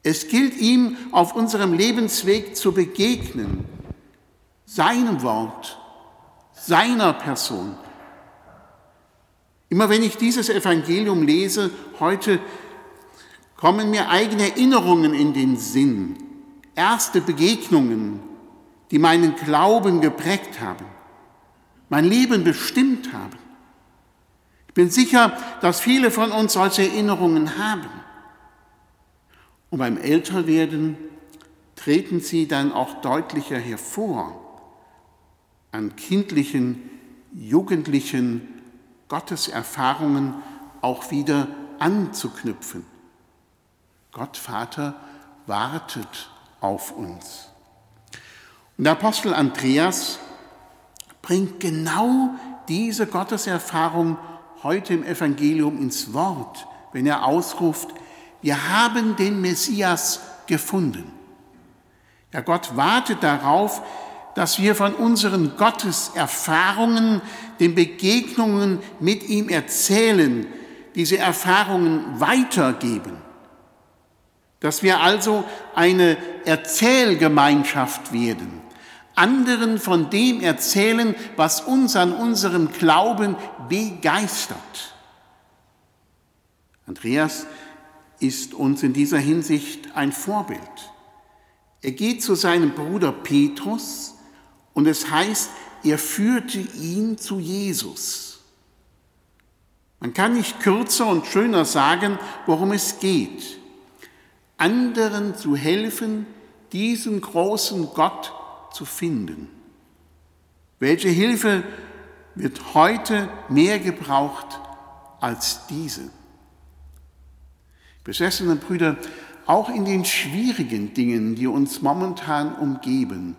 Es 0.03 0.29
gilt 0.29 0.57
ihm 0.59 0.97
auf 1.13 1.35
unserem 1.35 1.73
Lebensweg 1.73 2.57
zu 2.57 2.73
begegnen, 2.73 3.65
seinem 4.67 5.23
Wort, 5.23 5.79
seiner 6.53 7.15
Person. 7.15 7.75
Immer 9.71 9.89
wenn 9.89 10.03
ich 10.03 10.17
dieses 10.19 10.51
Evangelium 10.51 11.23
lese, 11.23 11.71
heute 12.01 12.39
kommen 13.57 13.91
mir 13.91 14.11
eigene 14.11 14.51
Erinnerungen 14.51 15.15
in 15.15 15.33
den 15.33 15.57
Sinn, 15.57 16.17
erste 16.75 17.23
Begegnungen, 17.23 18.21
die 18.91 18.99
meinen 18.99 19.37
Glauben 19.37 20.03
geprägt 20.03 20.61
haben 20.61 20.85
mein 21.91 22.05
Leben 22.07 22.45
bestimmt 22.45 23.13
haben. 23.13 23.37
Ich 24.69 24.75
bin 24.75 24.89
sicher, 24.89 25.37
dass 25.61 25.81
viele 25.81 26.11
von 26.11 26.33
uns 26.33 26.55
solche 26.55 26.83
Erinnerungen 26.83 27.59
haben. 27.59 27.89
Und 29.69 29.81
beim 29.81 29.99
Älterwerden 29.99 30.97
treten 31.77 32.21
sie 32.21 32.49
dann 32.49 32.73
auch 32.73 33.01
deutlicher 33.03 33.59
hervor 33.59 34.37
an 35.73 35.97
kindlichen, 35.97 36.89
jugendlichen 37.33 38.49
Gotteserfahrungen 39.09 40.35
auch 40.81 41.11
wieder 41.11 41.49
anzuknüpfen. 41.79 42.87
Gott 44.13 44.37
Vater 44.37 44.95
wartet 45.47 46.31
auf 46.61 46.93
uns. 46.93 47.49
Und 48.79 48.85
der 48.85 48.93
Apostel 48.93 49.35
Andreas 49.35 50.21
bringt 51.31 51.61
genau 51.61 52.31
diese 52.67 53.07
Gotteserfahrung 53.07 54.19
heute 54.65 54.95
im 54.95 55.05
Evangelium 55.05 55.81
ins 55.81 56.13
Wort, 56.13 56.67
wenn 56.93 57.07
er 57.07 57.25
ausruft, 57.25 57.87
wir 58.43 58.69
haben 58.69 59.15
den 59.15 59.41
Messias 59.41 60.19
gefunden. 60.49 61.05
Ja, 62.33 62.41
Gott 62.41 62.77
wartet 62.77 63.23
darauf, 63.23 63.81
dass 64.35 64.59
wir 64.59 64.75
von 64.75 64.93
unseren 64.93 65.57
Gotteserfahrungen, 65.57 67.23
den 67.61 67.77
Begegnungen 67.77 68.81
mit 68.99 69.29
ihm 69.29 69.49
erzählen, 69.51 70.49
diese 70.97 71.19
Erfahrungen 71.19 72.19
weitergeben. 72.19 73.19
Dass 74.59 74.83
wir 74.83 74.99
also 74.99 75.45
eine 75.77 76.17
Erzählgemeinschaft 76.45 78.13
werden 78.13 78.61
anderen 79.21 79.79
von 79.79 80.09
dem 80.09 80.41
erzählen, 80.41 81.15
was 81.37 81.61
uns 81.61 81.95
an 81.95 82.13
unserem 82.13 82.73
Glauben 82.73 83.37
begeistert. 83.69 84.95
Andreas 86.87 87.47
ist 88.19 88.55
uns 88.55 88.83
in 88.83 88.95
dieser 88.95 89.19
Hinsicht 89.19 89.95
ein 89.95 90.13
Vorbild. 90.13 90.61
Er 91.83 91.93
geht 91.93 92.23
zu 92.23 92.35
seinem 92.35 92.75
Bruder 92.75 93.13
Petrus 93.13 94.15
und 94.73 94.87
es 94.87 95.11
heißt, 95.11 95.51
er 95.85 95.99
führte 95.99 96.59
ihn 96.59 97.19
zu 97.19 97.39
Jesus. 97.39 98.41
Man 100.01 100.15
kann 100.15 100.33
nicht 100.33 100.61
kürzer 100.61 101.07
und 101.07 101.27
schöner 101.27 101.67
sagen, 101.67 102.19
worum 102.47 102.73
es 102.73 103.01
geht. 103.01 103.59
Anderen 104.57 105.37
zu 105.37 105.57
helfen, 105.57 106.27
diesen 106.73 107.21
großen 107.21 107.89
Gott 107.95 108.33
zu 108.73 108.85
finden. 108.85 109.49
Welche 110.79 111.09
Hilfe 111.09 111.63
wird 112.35 112.75
heute 112.75 113.29
mehr 113.49 113.79
gebraucht 113.79 114.61
als 115.21 115.67
diese? 115.67 116.11
Besessene 118.05 118.57
Brüder, 118.57 118.97
auch 119.47 119.69
in 119.69 119.85
den 119.85 120.05
schwierigen 120.05 120.95
Dingen, 120.95 121.35
die 121.35 121.47
uns 121.47 121.83
momentan 121.83 122.55
umgeben, 122.55 123.37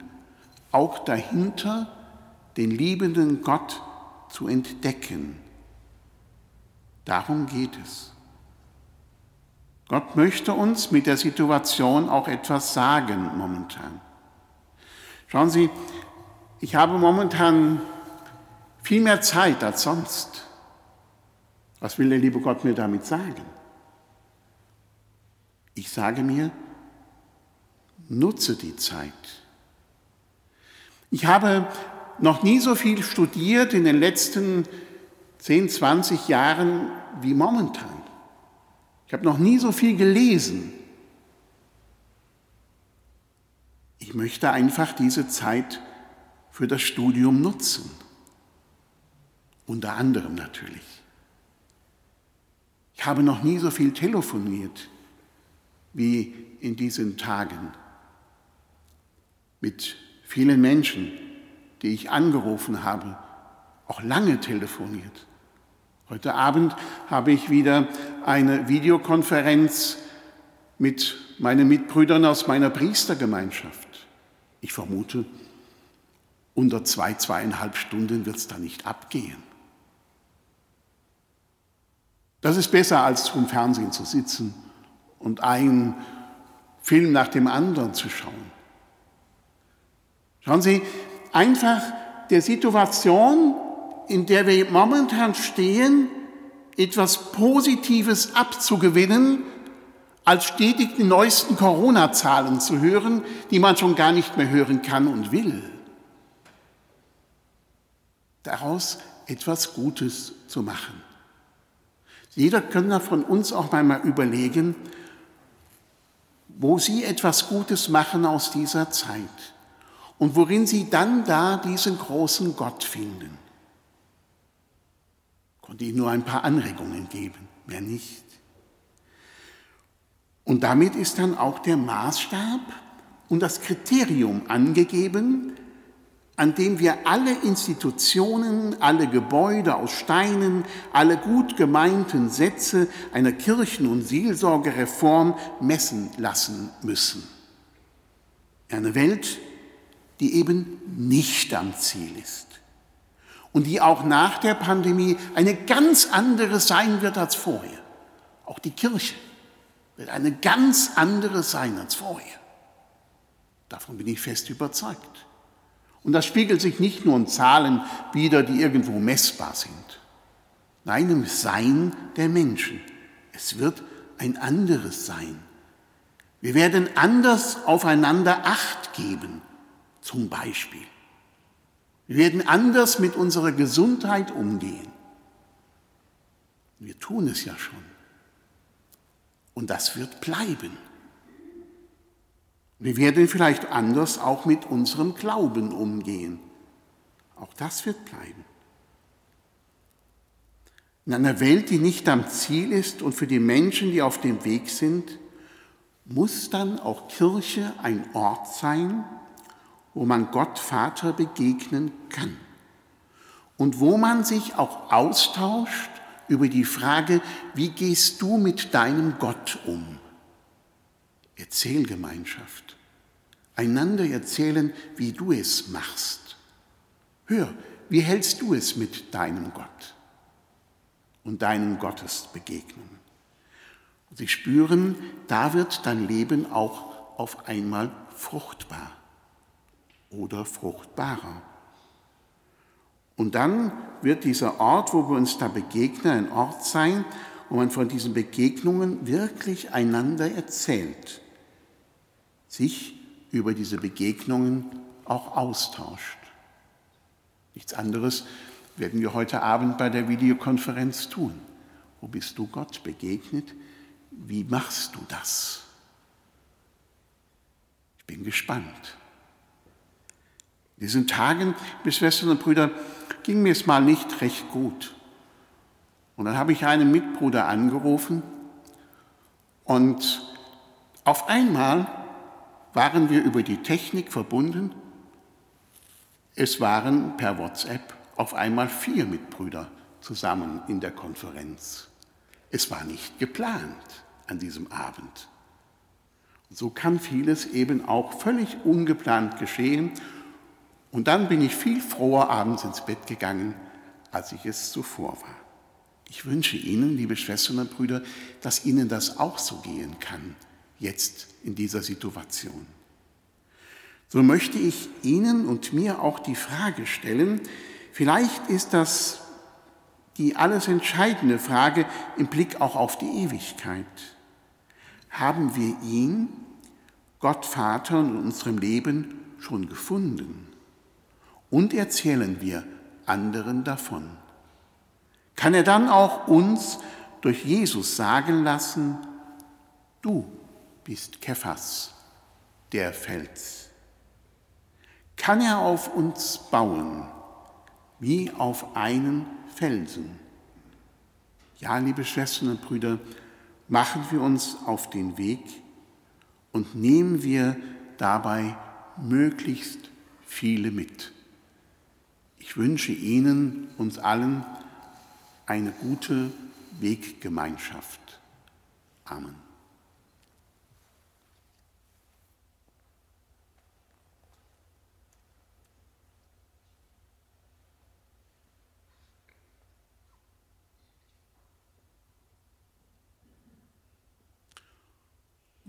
auch 0.71 0.99
dahinter 0.99 1.87
den 2.57 2.69
liebenden 2.69 3.41
Gott 3.41 3.81
zu 4.29 4.47
entdecken. 4.47 5.39
Darum 7.05 7.47
geht 7.47 7.77
es. 7.83 8.13
Gott 9.87 10.15
möchte 10.15 10.53
uns 10.53 10.91
mit 10.91 11.07
der 11.07 11.17
Situation 11.17 12.07
auch 12.07 12.27
etwas 12.27 12.73
sagen 12.73 13.31
momentan. 13.37 13.99
Schauen 15.31 15.49
Sie, 15.49 15.69
ich 16.59 16.75
habe 16.75 16.97
momentan 16.97 17.79
viel 18.83 19.01
mehr 19.01 19.21
Zeit 19.21 19.63
als 19.63 19.83
sonst. 19.83 20.45
Was 21.79 21.97
will 21.97 22.09
der 22.09 22.17
liebe 22.17 22.41
Gott 22.41 22.65
mir 22.65 22.73
damit 22.73 23.05
sagen? 23.05 23.45
Ich 25.73 25.89
sage 25.89 26.21
mir, 26.21 26.51
nutze 28.09 28.57
die 28.57 28.75
Zeit. 28.75 29.13
Ich 31.11 31.25
habe 31.25 31.65
noch 32.19 32.43
nie 32.43 32.59
so 32.59 32.75
viel 32.75 33.01
studiert 33.01 33.73
in 33.73 33.85
den 33.85 34.01
letzten 34.01 34.65
10, 35.37 35.69
20 35.69 36.27
Jahren 36.27 36.91
wie 37.21 37.33
momentan. 37.33 38.03
Ich 39.07 39.13
habe 39.13 39.23
noch 39.23 39.37
nie 39.37 39.59
so 39.59 39.71
viel 39.71 39.95
gelesen. 39.95 40.73
Ich 44.01 44.15
möchte 44.15 44.51
einfach 44.51 44.93
diese 44.93 45.27
Zeit 45.27 45.79
für 46.49 46.67
das 46.67 46.81
Studium 46.81 47.39
nutzen. 47.39 47.89
Unter 49.67 49.93
anderem 49.93 50.33
natürlich. 50.33 50.81
Ich 52.95 53.05
habe 53.05 53.21
noch 53.21 53.43
nie 53.43 53.59
so 53.59 53.69
viel 53.69 53.93
telefoniert 53.93 54.89
wie 55.93 56.33
in 56.59 56.75
diesen 56.75 57.15
Tagen 57.17 57.73
mit 59.59 59.95
vielen 60.23 60.59
Menschen, 60.59 61.11
die 61.83 61.93
ich 61.93 62.09
angerufen 62.09 62.83
habe, 62.83 63.17
auch 63.87 64.01
lange 64.01 64.39
telefoniert. 64.39 65.27
Heute 66.09 66.33
Abend 66.33 66.75
habe 67.07 67.31
ich 67.31 67.51
wieder 67.51 67.87
eine 68.25 68.67
Videokonferenz 68.67 69.97
mit 70.79 71.17
meinen 71.37 71.67
Mitbrüdern 71.67 72.25
aus 72.25 72.47
meiner 72.47 72.71
Priestergemeinschaft. 72.71 73.90
Ich 74.61 74.71
vermute, 74.71 75.25
unter 76.53 76.83
zwei, 76.83 77.15
zweieinhalb 77.15 77.75
Stunden 77.75 78.25
wird 78.25 78.37
es 78.37 78.47
da 78.47 78.57
nicht 78.57 78.85
abgehen. 78.85 79.37
Das 82.41 82.57
ist 82.57 82.69
besser, 82.69 83.03
als 83.03 83.25
zum 83.25 83.47
Fernsehen 83.47 83.91
zu 83.91 84.05
sitzen 84.05 84.53
und 85.19 85.43
einen 85.43 85.95
Film 86.81 87.11
nach 87.11 87.27
dem 87.27 87.47
anderen 87.47 87.93
zu 87.93 88.09
schauen. 88.09 88.51
Schauen 90.39 90.61
Sie, 90.61 90.81
einfach 91.31 91.81
der 92.29 92.41
Situation, 92.41 93.55
in 94.07 94.25
der 94.25 94.47
wir 94.47 94.69
momentan 94.71 95.35
stehen, 95.35 96.09
etwas 96.77 97.31
Positives 97.31 98.35
abzugewinnen, 98.35 99.43
als 100.23 100.45
stetig 100.45 100.95
die 100.95 101.03
neuesten 101.03 101.55
Corona-Zahlen 101.55 102.59
zu 102.59 102.79
hören, 102.79 103.23
die 103.49 103.59
man 103.59 103.77
schon 103.77 103.95
gar 103.95 104.11
nicht 104.11 104.37
mehr 104.37 104.49
hören 104.49 104.81
kann 104.81 105.07
und 105.07 105.31
will. 105.31 105.63
Daraus 108.43 108.99
etwas 109.25 109.73
Gutes 109.73 110.33
zu 110.47 110.61
machen. 110.61 111.01
Jeder 112.35 112.61
kann 112.61 113.01
von 113.01 113.23
uns 113.23 113.51
auch 113.51 113.73
einmal 113.73 114.01
überlegen, 114.01 114.75
wo 116.47 116.77
Sie 116.79 117.03
etwas 117.03 117.49
Gutes 117.49 117.89
machen 117.89 118.25
aus 118.25 118.51
dieser 118.51 118.91
Zeit 118.91 119.19
und 120.17 120.35
worin 120.35 120.67
Sie 120.67 120.89
dann 120.89 121.25
da 121.25 121.57
diesen 121.57 121.97
großen 121.97 122.55
Gott 122.55 122.83
finden. 122.83 123.37
Ich 125.55 125.61
konnte 125.61 125.83
Ihnen 125.83 125.97
nur 125.97 126.11
ein 126.11 126.23
paar 126.23 126.43
Anregungen 126.43 127.09
geben, 127.09 127.47
mehr 127.65 127.81
nicht. 127.81 128.30
Und 130.43 130.63
damit 130.63 130.95
ist 130.95 131.19
dann 131.19 131.37
auch 131.37 131.59
der 131.59 131.77
Maßstab 131.77 132.61
und 133.29 133.41
das 133.41 133.61
Kriterium 133.61 134.43
angegeben, 134.47 135.53
an 136.35 136.55
dem 136.55 136.79
wir 136.79 137.05
alle 137.05 137.33
Institutionen, 137.43 138.81
alle 138.81 139.07
Gebäude 139.07 139.75
aus 139.75 139.91
Steinen, 139.91 140.65
alle 140.91 141.17
gut 141.17 141.55
gemeinten 141.55 142.29
Sätze 142.29 142.87
einer 143.13 143.31
Kirchen- 143.31 143.87
und 143.87 144.01
Seelsorgereform 144.01 145.35
messen 145.59 146.09
lassen 146.17 146.71
müssen. 146.81 147.23
Eine 148.71 148.95
Welt, 148.95 149.37
die 150.19 150.33
eben 150.35 150.79
nicht 150.97 151.53
am 151.53 151.75
Ziel 151.75 152.17
ist 152.17 152.47
und 153.51 153.67
die 153.67 153.81
auch 153.81 154.03
nach 154.03 154.39
der 154.39 154.55
Pandemie 154.55 155.17
eine 155.35 155.55
ganz 155.55 156.07
andere 156.11 156.59
sein 156.59 157.01
wird 157.01 157.17
als 157.17 157.35
vorher. 157.35 157.79
Auch 158.45 158.59
die 158.59 158.71
Kirche 158.71 159.13
wird 159.97 160.09
eine 160.09 160.31
ganz 160.31 160.91
andere 160.95 161.43
sein 161.43 161.77
als 161.77 161.95
vorher. 161.95 162.39
Davon 163.69 163.97
bin 163.97 164.07
ich 164.07 164.19
fest 164.19 164.49
überzeugt. 164.49 165.25
Und 166.03 166.13
das 166.13 166.25
spiegelt 166.25 166.61
sich 166.61 166.79
nicht 166.79 167.05
nur 167.05 167.15
in 167.15 167.27
Zahlen 167.27 167.81
wider, 168.11 168.43
die 168.43 168.61
irgendwo 168.61 168.99
messbar 168.99 169.53
sind. 169.55 169.99
Nein, 170.83 171.09
im 171.09 171.25
Sein 171.25 171.95
der 172.15 172.27
Menschen. 172.27 172.81
Es 173.33 173.59
wird 173.59 173.83
ein 174.17 174.37
anderes 174.37 175.05
Sein. 175.05 175.39
Wir 176.41 176.55
werden 176.55 176.89
anders 176.95 177.65
aufeinander 177.65 178.45
Acht 178.45 178.93
geben, 178.93 179.41
zum 180.01 180.27
Beispiel. 180.27 180.81
Wir 182.07 182.17
werden 182.17 182.47
anders 182.47 182.97
mit 182.97 183.15
unserer 183.15 183.51
Gesundheit 183.51 184.31
umgehen. 184.31 184.91
Wir 186.79 186.97
tun 186.99 187.27
es 187.27 187.45
ja 187.45 187.55
schon. 187.57 187.90
Und 189.53 189.69
das 189.69 189.97
wird 189.97 190.21
bleiben. 190.21 190.77
Wir 192.79 192.97
werden 192.97 193.27
vielleicht 193.27 193.67
anders 193.67 194.17
auch 194.17 194.45
mit 194.45 194.65
unserem 194.65 195.13
Glauben 195.13 195.71
umgehen. 195.71 196.39
Auch 197.35 197.53
das 197.53 197.85
wird 197.85 198.03
bleiben. 198.05 198.45
In 201.05 201.13
einer 201.13 201.39
Welt, 201.39 201.69
die 201.69 201.79
nicht 201.79 202.07
am 202.09 202.27
Ziel 202.27 202.71
ist 202.71 203.01
und 203.01 203.13
für 203.13 203.27
die 203.27 203.39
Menschen, 203.39 203.91
die 203.91 204.01
auf 204.01 204.19
dem 204.21 204.43
Weg 204.45 204.69
sind, 204.69 205.19
muss 206.05 206.49
dann 206.49 206.79
auch 206.79 207.07
Kirche 207.07 207.73
ein 207.81 208.03
Ort 208.13 208.47
sein, 208.47 209.03
wo 209.93 210.05
man 210.05 210.31
Gott 210.31 210.57
Vater 210.57 211.13
begegnen 211.13 211.91
kann 212.09 212.37
und 213.57 213.79
wo 213.79 213.97
man 213.97 214.23
sich 214.23 214.55
auch 214.55 214.91
austauscht 214.91 216.00
über 216.31 216.47
die 216.47 216.63
Frage, 216.63 217.21
wie 217.53 217.69
gehst 217.69 218.21
du 218.21 218.37
mit 218.37 218.73
deinem 218.73 219.19
Gott 219.19 219.59
um? 219.65 219.99
Erzählgemeinschaft. 221.35 222.77
Einander 223.55 224.07
erzählen, 224.07 224.73
wie 224.95 225.11
du 225.11 225.33
es 225.33 225.67
machst. 225.67 226.37
Hör, 227.25 227.53
wie 227.89 227.99
hältst 227.99 228.41
du 228.41 228.53
es 228.53 228.77
mit 228.77 229.13
deinem 229.13 229.53
Gott 229.53 229.95
und 231.25 231.41
deinen 231.41 231.77
Gottesbegegnungen? 231.79 232.99
Und 234.09 234.17
sie 234.17 234.29
spüren, 234.29 234.95
da 235.27 235.53
wird 235.53 235.85
dein 235.85 236.07
Leben 236.07 236.49
auch 236.49 237.19
auf 237.19 237.47
einmal 237.47 237.91
fruchtbar 238.15 238.91
oder 240.09 240.45
fruchtbarer. 240.45 241.41
Und 243.15 243.35
dann 243.35 243.71
wird 244.01 244.23
dieser 244.23 244.59
Ort, 244.59 244.93
wo 244.93 245.09
wir 245.09 245.17
uns 245.17 245.37
da 245.37 245.47
begegnen, 245.47 246.11
ein 246.11 246.31
Ort 246.31 246.65
sein, 246.65 247.05
wo 247.49 247.57
man 247.57 247.69
von 247.69 247.87
diesen 247.87 248.13
Begegnungen 248.13 249.05
wirklich 249.05 249.73
einander 249.73 250.31
erzählt 250.31 251.21
sich 252.51 252.99
über 253.31 253.53
diese 253.53 253.77
Begegnungen 253.77 254.65
auch 255.05 255.37
austauscht. 255.37 256.17
Nichts 257.55 257.73
anderes 257.73 258.25
werden 258.75 258.99
wir 258.99 259.13
heute 259.13 259.41
Abend 259.41 259.77
bei 259.77 259.89
der 259.89 260.09
Videokonferenz 260.09 261.07
tun. 261.07 261.39
Wo 262.01 262.07
bist 262.07 262.37
du 262.37 262.47
Gott 262.47 262.83
begegnet? 262.83 263.53
Wie 264.11 264.43
machst 264.43 264.95
du 264.95 264.99
das? 265.07 265.63
Ich 267.99 268.05
bin 268.05 268.23
gespannt. 268.25 268.97
In 270.75 270.87
diesen 270.87 271.07
Tagen, 271.07 271.55
bis 271.85 271.97
Schwestern 271.97 272.29
und 272.29 272.41
Brüder, 272.41 272.69
ging 273.23 273.41
mir 273.41 273.51
es 273.51 273.65
mal 273.65 273.81
nicht 273.81 274.21
recht 274.21 274.49
gut. 274.51 274.95
Und 276.15 276.25
dann 276.25 276.37
habe 276.37 276.51
ich 276.51 276.65
einen 276.65 276.91
Mitbruder 276.91 277.47
angerufen 277.47 278.23
und 279.63 280.21
auf 281.03 281.27
einmal 281.29 281.87
waren 282.73 283.09
wir 283.09 283.23
über 283.23 283.43
die 283.43 283.57
Technik 283.57 284.11
verbunden. 284.11 284.75
Es 286.35 286.61
waren 286.61 287.17
per 287.17 287.37
WhatsApp 287.37 287.93
auf 288.15 288.33
einmal 288.33 288.69
vier 288.69 289.05
Mitbrüder 289.05 289.67
zusammen 289.99 290.61
in 290.67 290.79
der 290.79 290.91
Konferenz. 290.91 291.87
Es 292.49 292.69
war 292.69 292.83
nicht 292.83 293.17
geplant 293.19 294.03
an 294.27 294.39
diesem 294.39 294.71
Abend. 294.71 295.27
So 296.49 296.69
kann 296.69 296.99
vieles 296.99 297.45
eben 297.45 297.85
auch 297.87 298.19
völlig 298.19 298.57
ungeplant 298.65 299.39
geschehen. 299.39 299.91
Und 300.91 301.07
dann 301.07 301.29
bin 301.29 301.41
ich 301.41 301.55
viel 301.55 301.81
froher 301.81 302.29
abends 302.29 302.63
ins 302.63 302.85
Bett 302.85 303.07
gegangen, 303.07 303.55
als 304.11 304.31
ich 304.33 304.45
es 304.45 304.71
zuvor 304.71 305.13
war. 305.21 305.35
Ich 306.09 306.25
wünsche 306.25 306.57
Ihnen, 306.57 306.97
liebe 306.97 307.15
Schwestern 307.15 307.59
und 307.59 307.71
Brüder, 307.71 308.01
dass 308.41 308.65
Ihnen 308.65 308.89
das 308.89 309.17
auch 309.17 309.37
so 309.37 309.57
gehen 309.57 309.99
kann 309.99 310.35
jetzt 310.79 311.27
in 311.43 311.55
dieser 311.55 311.81
Situation. 311.81 312.65
So 314.09 314.21
möchte 314.21 314.57
ich 314.57 314.89
Ihnen 315.03 315.45
und 315.45 315.71
mir 315.71 316.01
auch 316.01 316.19
die 316.19 316.35
Frage 316.35 316.85
stellen, 316.85 317.39
vielleicht 317.93 318.49
ist 318.49 318.73
das 318.73 319.21
die 320.17 320.35
alles 320.35 320.67
entscheidende 320.67 321.39
Frage 321.39 321.85
im 322.17 322.27
Blick 322.27 322.59
auch 322.59 322.75
auf 322.75 322.97
die 322.97 323.23
Ewigkeit. 323.23 323.85
Haben 325.09 325.55
wir 325.55 325.77
ihn, 325.81 326.27
Gott 327.19 327.45
Vater, 327.45 328.01
in 328.01 328.17
unserem 328.17 328.57
Leben 328.57 329.19
schon 329.39 329.69
gefunden? 329.69 330.50
Und 331.51 331.73
erzählen 331.73 332.41
wir 332.41 332.63
anderen 333.05 333.63
davon? 333.63 334.09
Kann 335.35 335.53
er 335.53 335.63
dann 335.63 335.89
auch 335.89 336.27
uns 336.27 336.79
durch 337.19 337.45
Jesus 337.45 337.95
sagen 337.95 338.43
lassen, 338.43 338.97
du 340.01 340.25
bist 340.83 341.21
Kephas, 341.21 341.93
der 342.71 342.93
Fels. 342.93 343.69
Kann 345.17 345.41
er 345.41 345.59
auf 345.59 345.93
uns 345.93 346.37
bauen, 346.49 347.05
wie 347.99 348.31
auf 348.31 348.75
einen 348.75 349.25
Felsen? 349.53 350.19
Ja, 351.59 351.77
liebe 351.77 352.03
Schwestern 352.05 352.49
und 352.49 352.61
Brüder, 352.61 352.97
machen 353.67 354.03
wir 354.09 354.21
uns 354.21 354.57
auf 354.65 354.89
den 354.89 355.17
Weg 355.17 355.43
und 356.53 356.75
nehmen 356.75 357.23
wir 357.23 357.55
dabei 357.97 358.55
möglichst 358.97 359.89
viele 360.25 360.71
mit. 360.71 361.11
Ich 362.51 362.57
wünsche 362.57 362.91
Ihnen, 362.91 363.69
uns 363.77 363.97
allen, 363.97 364.43
eine 365.45 365.71
gute 365.71 366.31
Weggemeinschaft. 366.81 368.19
Amen. 369.05 369.35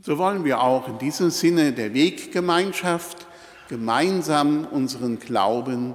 So 0.00 0.18
wollen 0.18 0.44
wir 0.44 0.60
auch 0.60 0.88
in 0.88 0.98
diesem 0.98 1.30
Sinne 1.30 1.72
der 1.72 1.94
Weggemeinschaft 1.94 3.28
gemeinsam 3.68 4.64
unseren 4.64 5.20
Glauben 5.20 5.94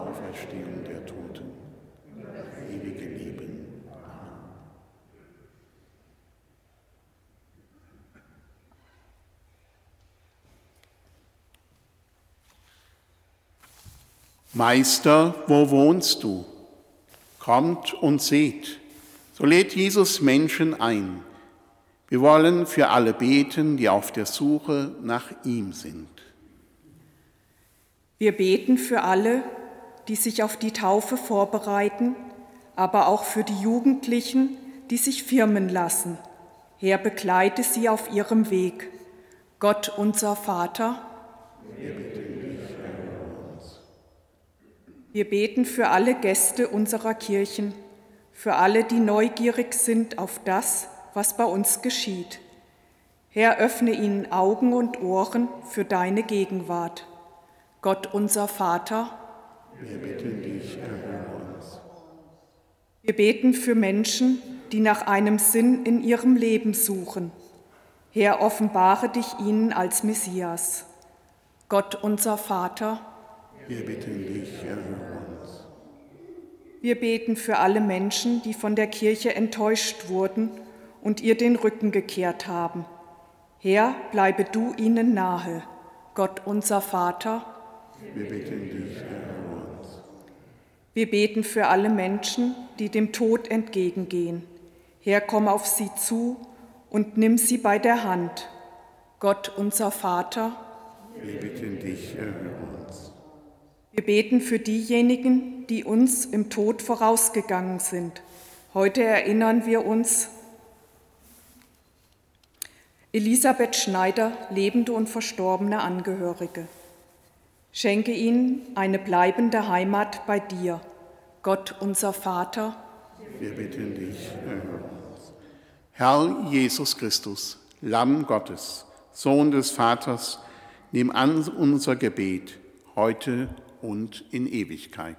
Auferstehung 0.00 0.84
der 0.84 1.04
Toten, 1.06 1.52
ewige 2.70 3.06
Leben. 3.06 3.66
Meister, 14.54 15.34
wo 15.46 15.70
wohnst 15.70 16.22
du? 16.22 16.44
Kommt 17.38 17.94
und 17.94 18.22
seht. 18.22 18.78
So 19.34 19.46
lädt 19.46 19.74
Jesus 19.74 20.20
Menschen 20.20 20.80
ein. 20.80 21.22
Wir 22.08 22.20
wollen 22.20 22.66
für 22.66 22.88
alle 22.88 23.12
beten, 23.12 23.76
die 23.76 23.88
auf 23.88 24.12
der 24.12 24.26
Suche 24.26 24.94
nach 25.02 25.26
ihm 25.44 25.72
sind. 25.72 26.08
Wir 28.18 28.36
beten 28.36 28.78
für 28.78 29.02
alle, 29.02 29.44
die 30.08 30.16
sich 30.16 30.42
auf 30.42 30.56
die 30.56 30.72
Taufe 30.72 31.16
vorbereiten, 31.16 32.16
aber 32.76 33.08
auch 33.08 33.24
für 33.24 33.44
die 33.44 33.60
Jugendlichen, 33.60 34.56
die 34.90 34.96
sich 34.96 35.22
firmen 35.22 35.68
lassen. 35.68 36.18
Herr, 36.78 36.98
begleite 36.98 37.62
sie 37.62 37.88
auf 37.88 38.12
ihrem 38.12 38.50
Weg. 38.50 38.90
Gott 39.58 39.92
unser 39.96 40.36
Vater. 40.36 41.02
Wir 45.12 45.28
beten 45.28 45.64
für 45.64 45.88
alle 45.88 46.14
Gäste 46.14 46.68
unserer 46.68 47.14
Kirchen, 47.14 47.74
für 48.32 48.54
alle, 48.54 48.84
die 48.84 49.00
neugierig 49.00 49.74
sind 49.74 50.18
auf 50.18 50.40
das, 50.44 50.88
was 51.12 51.36
bei 51.36 51.44
uns 51.44 51.82
geschieht. 51.82 52.38
Herr, 53.30 53.58
öffne 53.58 53.90
ihnen 53.90 54.30
Augen 54.30 54.72
und 54.72 55.02
Ohren 55.02 55.48
für 55.68 55.84
deine 55.84 56.22
Gegenwart. 56.22 57.06
Gott 57.82 58.14
unser 58.14 58.46
Vater, 58.46 59.17
wir 59.80 59.98
bitten 59.98 60.42
dich, 60.42 60.78
erhöre 60.78 61.54
uns. 61.54 61.80
Wir 63.02 63.14
beten 63.14 63.54
für 63.54 63.74
Menschen, 63.74 64.42
die 64.72 64.80
nach 64.80 65.06
einem 65.06 65.38
Sinn 65.38 65.84
in 65.84 66.02
ihrem 66.02 66.36
Leben 66.36 66.74
suchen. 66.74 67.30
Herr, 68.10 68.40
offenbare 68.40 69.08
dich 69.08 69.26
ihnen 69.40 69.72
als 69.72 70.02
Messias. 70.02 70.84
Gott 71.68 71.94
unser 72.02 72.38
Vater, 72.38 73.00
wir 73.68 73.84
bitten 73.84 74.26
dich, 74.26 74.64
erhöre 74.64 75.18
uns. 75.40 75.66
Wir 76.80 76.98
beten 76.98 77.36
für 77.36 77.58
alle 77.58 77.82
Menschen, 77.82 78.40
die 78.42 78.54
von 78.54 78.74
der 78.74 78.86
Kirche 78.86 79.34
enttäuscht 79.34 80.08
wurden 80.08 80.50
und 81.02 81.20
ihr 81.20 81.36
den 81.36 81.56
Rücken 81.56 81.90
gekehrt 81.90 82.46
haben. 82.46 82.86
Herr, 83.58 83.94
bleibe 84.10 84.44
du 84.44 84.72
ihnen 84.78 85.12
nahe. 85.12 85.62
Gott 86.14 86.42
unser 86.46 86.80
Vater. 86.80 87.44
Wir 88.14 88.28
bitten 88.28 88.62
dich, 88.62 88.96
erhöre 88.96 89.32
uns. 89.32 89.37
Wir 90.98 91.08
beten 91.08 91.44
für 91.44 91.68
alle 91.68 91.90
Menschen, 91.90 92.56
die 92.80 92.88
dem 92.88 93.12
Tod 93.12 93.52
entgegengehen. 93.52 94.42
Herr, 95.00 95.20
komm 95.20 95.46
auf 95.46 95.64
sie 95.64 95.90
zu 95.94 96.36
und 96.90 97.16
nimm 97.16 97.38
sie 97.38 97.56
bei 97.56 97.78
der 97.78 98.02
Hand. 98.02 98.48
Gott 99.20 99.52
unser 99.56 99.92
Vater. 99.92 100.56
Wir 101.22 101.38
bitten 101.38 101.78
dich, 101.78 102.16
erhöre 102.16 102.50
uns. 102.84 103.12
Wir 103.92 104.04
beten 104.04 104.40
für 104.40 104.58
diejenigen, 104.58 105.68
die 105.68 105.84
uns 105.84 106.24
im 106.24 106.50
Tod 106.50 106.82
vorausgegangen 106.82 107.78
sind. 107.78 108.20
Heute 108.74 109.04
erinnern 109.04 109.66
wir 109.66 109.86
uns 109.86 110.30
Elisabeth 113.12 113.76
Schneider, 113.76 114.32
lebende 114.50 114.90
und 114.90 115.08
verstorbene 115.08 115.80
Angehörige. 115.80 116.66
Schenke 117.70 118.10
ihnen 118.10 118.62
eine 118.74 118.98
bleibende 118.98 119.68
Heimat 119.68 120.26
bei 120.26 120.40
dir, 120.40 120.80
Gott 121.48 121.76
unser 121.80 122.12
Vater. 122.12 122.76
Wir 123.40 123.52
bitten 123.52 123.94
dich. 123.94 124.18
Herr 125.92 126.46
Jesus 126.50 126.94
Christus, 126.94 127.56
Lamm 127.80 128.26
Gottes, 128.26 128.84
Sohn 129.12 129.50
des 129.50 129.70
Vaters, 129.70 130.40
nimm 130.92 131.10
an 131.10 131.48
unser 131.48 131.96
Gebet 131.96 132.58
heute 132.96 133.48
und 133.80 134.26
in 134.30 134.46
Ewigkeit. 134.46 135.16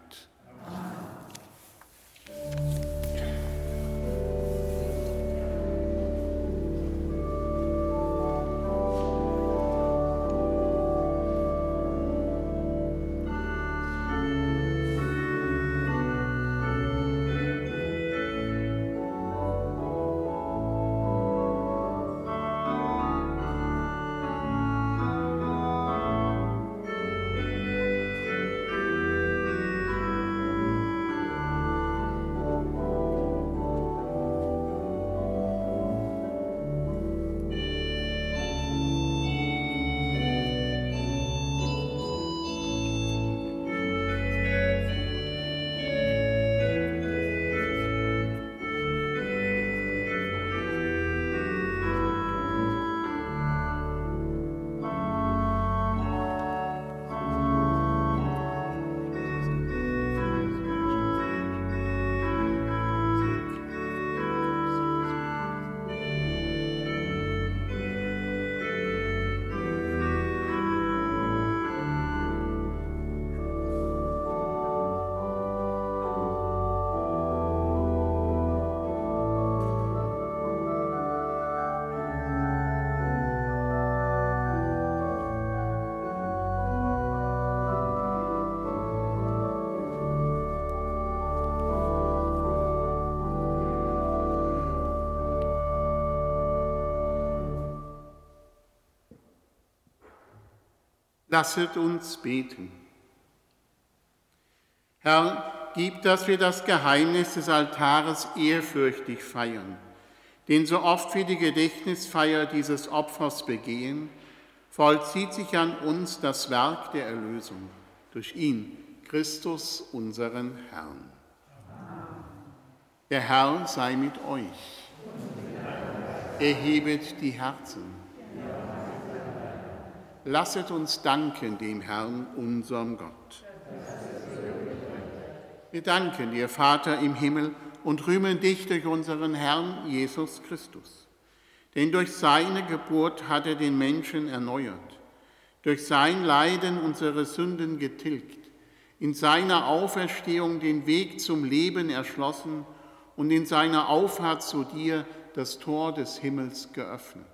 Lasset 101.29 101.77
uns 101.77 102.17
beten. 102.17 102.71
Herr, 104.99 105.71
gib, 105.75 106.01
dass 106.01 106.27
wir 106.27 106.37
das 106.37 106.65
Geheimnis 106.65 107.35
des 107.35 107.47
Altares 107.47 108.27
ehrfürchtig 108.35 109.23
feiern, 109.23 109.77
denn 110.47 110.65
so 110.65 110.81
oft 110.81 111.13
wir 111.15 111.25
die 111.25 111.37
Gedächtnisfeier 111.37 112.47
dieses 112.47 112.91
Opfers 112.91 113.45
begehen, 113.45 114.09
vollzieht 114.71 115.33
sich 115.33 115.55
an 115.57 115.77
uns 115.79 116.19
das 116.19 116.49
Werk 116.49 116.91
der 116.91 117.05
Erlösung 117.05 117.69
durch 118.11 118.35
ihn, 118.35 118.77
Christus, 119.07 119.81
unseren 119.81 120.57
Herrn. 120.71 121.11
Der 123.09 123.21
Herr 123.21 123.67
sei 123.67 123.95
mit 123.95 124.13
euch. 124.27 124.89
Erhebet 126.39 127.21
die 127.21 127.31
Herzen. 127.31 127.98
Lasset 130.29 130.69
uns 130.69 131.01
danken 131.01 131.57
dem 131.57 131.81
Herrn, 131.81 132.27
unserem 132.35 132.97
Gott. 132.97 133.43
Wir 135.71 135.81
danken 135.81 136.29
dir, 136.29 136.47
Vater 136.47 136.99
im 136.99 137.15
Himmel, 137.15 137.55
und 137.83 138.05
rühmen 138.05 138.39
dich 138.39 138.67
durch 138.67 138.85
unseren 138.85 139.33
Herrn 139.33 139.89
Jesus 139.89 140.43
Christus. 140.43 141.07
Denn 141.73 141.91
durch 141.91 142.11
seine 142.11 142.63
Geburt 142.63 143.27
hat 143.27 143.47
er 143.47 143.55
den 143.55 143.75
Menschen 143.75 144.27
erneuert 144.27 144.99
durch 145.63 145.87
sein 145.87 146.23
Leiden 146.23 146.79
unsere 146.79 147.25
Sünden 147.25 147.79
getilgt, 147.79 148.51
in 148.99 149.15
seiner 149.15 149.67
Auferstehung 149.67 150.59
den 150.59 150.85
Weg 150.85 151.19
zum 151.19 151.43
Leben 151.43 151.89
erschlossen 151.89 152.67
und 153.15 153.31
in 153.31 153.47
seiner 153.47 153.89
Auffahrt 153.89 154.43
zu 154.43 154.63
dir 154.63 155.05
das 155.33 155.57
Tor 155.57 155.91
des 155.91 156.17
Himmels 156.17 156.71
geöffnet. 156.71 157.25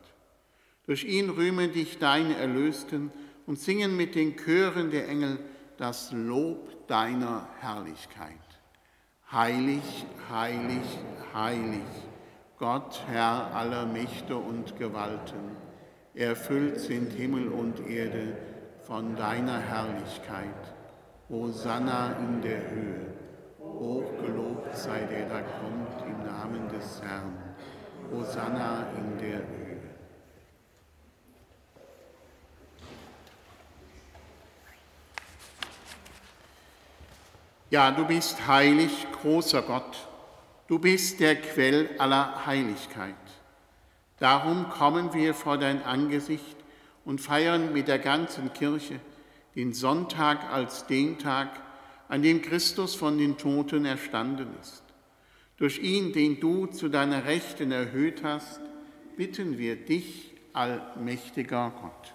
Durch 0.88 1.04
ihn 1.04 1.30
rühmen 1.30 1.71
dich 1.71 1.98
deine 1.98 2.36
Erlösten 2.38 3.12
und 3.48 3.60
singen 3.60 3.98
mit 3.98 4.15
den 4.15 4.36
Chören 4.36 4.91
der 4.91 5.08
Engel 5.08 5.39
das 5.78 6.12
Lob 6.12 6.88
deiner 6.88 7.48
Herrlichkeit. 7.60 8.32
Heilig, 9.32 10.06
heilig, 10.30 10.84
heilig, 11.34 11.82
Gott, 12.58 13.04
Herr 13.08 13.54
aller 13.54 13.86
Mächte 13.86 14.38
und 14.38 14.78
Gewalten, 14.78 15.58
erfüllt 16.13 16.80
sind 16.80 17.12
Himmel 17.12 17.50
und 17.50 17.86
Erde 17.88 18.38
von 18.84 19.15
deiner 19.15 19.60
Herrlichkeit. 19.60 20.74
Hosanna 21.28 22.15
in 22.19 22.41
der 22.41 22.69
Höhe, 22.69 23.13
hochgelobt 23.60 24.78
sei 24.78 25.00
der, 25.00 25.28
der 25.28 25.43
kommt 25.43 26.08
im 26.08 26.26
Namen 26.26 26.69
des 26.69 27.02
Herrn. 27.02 27.36
Hosanna 28.12 28.88
in 28.98 29.17
der 29.17 29.39
Höhe. 29.39 29.74
Ja, 37.75 37.91
du 37.91 38.05
bist 38.05 38.47
heilig, 38.47 39.05
großer 39.21 39.61
Gott. 39.61 40.07
Du 40.69 40.79
bist 40.79 41.19
der 41.19 41.35
Quell 41.35 41.89
aller 41.97 42.45
Heiligkeit. 42.45 43.15
Darum 44.17 44.69
kommen 44.69 45.13
wir 45.13 45.33
vor 45.33 45.57
dein 45.57 45.83
Angesicht 45.83 46.55
und 47.03 47.19
feiern 47.19 47.73
mit 47.73 47.89
der 47.89 47.99
ganzen 47.99 48.53
Kirche 48.53 49.01
den 49.55 49.73
Sonntag 49.73 50.49
als 50.53 50.88
den 50.88 51.19
Tag, 51.19 51.49
an 52.07 52.21
dem 52.21 52.41
Christus 52.41 52.95
von 52.95 53.17
den 53.17 53.38
Toten 53.38 53.83
erstanden 53.83 54.55
ist. 54.61 54.83
Durch 55.57 55.79
ihn, 55.79 56.13
den 56.13 56.39
du 56.39 56.67
zu 56.67 56.88
deiner 56.88 57.25
Rechten 57.25 57.73
erhöht 57.73 58.23
hast, 58.23 58.61
bitten 59.17 59.57
wir 59.57 59.75
dich, 59.75 60.33
allmächtiger 60.53 61.73
Gott. 61.81 62.14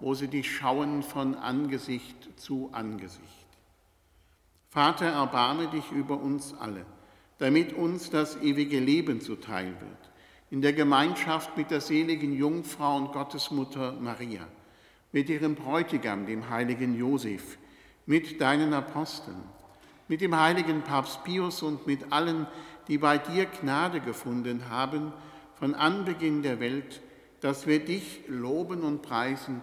wo 0.00 0.14
sie 0.14 0.28
dich 0.28 0.54
schauen 0.54 1.02
von 1.02 1.34
Angesicht 1.34 2.40
zu 2.40 2.70
Angesicht. 2.72 3.46
Vater, 4.70 5.06
erbarme 5.06 5.68
dich 5.68 5.90
über 5.92 6.20
uns 6.20 6.54
alle, 6.58 6.86
damit 7.38 7.72
uns 7.72 8.10
das 8.10 8.40
ewige 8.40 8.78
Leben 8.78 9.20
zuteil 9.20 9.66
wird, 9.66 10.10
in 10.50 10.62
der 10.62 10.72
Gemeinschaft 10.72 11.56
mit 11.56 11.70
der 11.70 11.80
seligen 11.80 12.32
Jungfrau 12.32 12.96
und 12.96 13.12
Gottesmutter 13.12 13.92
Maria, 14.00 14.46
mit 15.12 15.28
ihrem 15.28 15.54
Bräutigam, 15.54 16.26
dem 16.26 16.48
heiligen 16.48 16.96
Josef, 16.96 17.58
mit 18.06 18.40
deinen 18.40 18.72
Aposteln, 18.72 19.42
mit 20.08 20.20
dem 20.20 20.38
heiligen 20.38 20.82
Papst 20.82 21.24
Pius 21.24 21.62
und 21.62 21.86
mit 21.86 22.12
allen, 22.12 22.46
die 22.88 22.98
bei 22.98 23.18
dir 23.18 23.46
Gnade 23.46 24.00
gefunden 24.00 24.68
haben, 24.68 25.12
von 25.56 25.74
Anbeginn 25.74 26.42
der 26.42 26.58
Welt, 26.58 27.02
dass 27.40 27.66
wir 27.66 27.84
dich 27.84 28.22
loben 28.28 28.82
und 28.82 29.02
preisen 29.02 29.62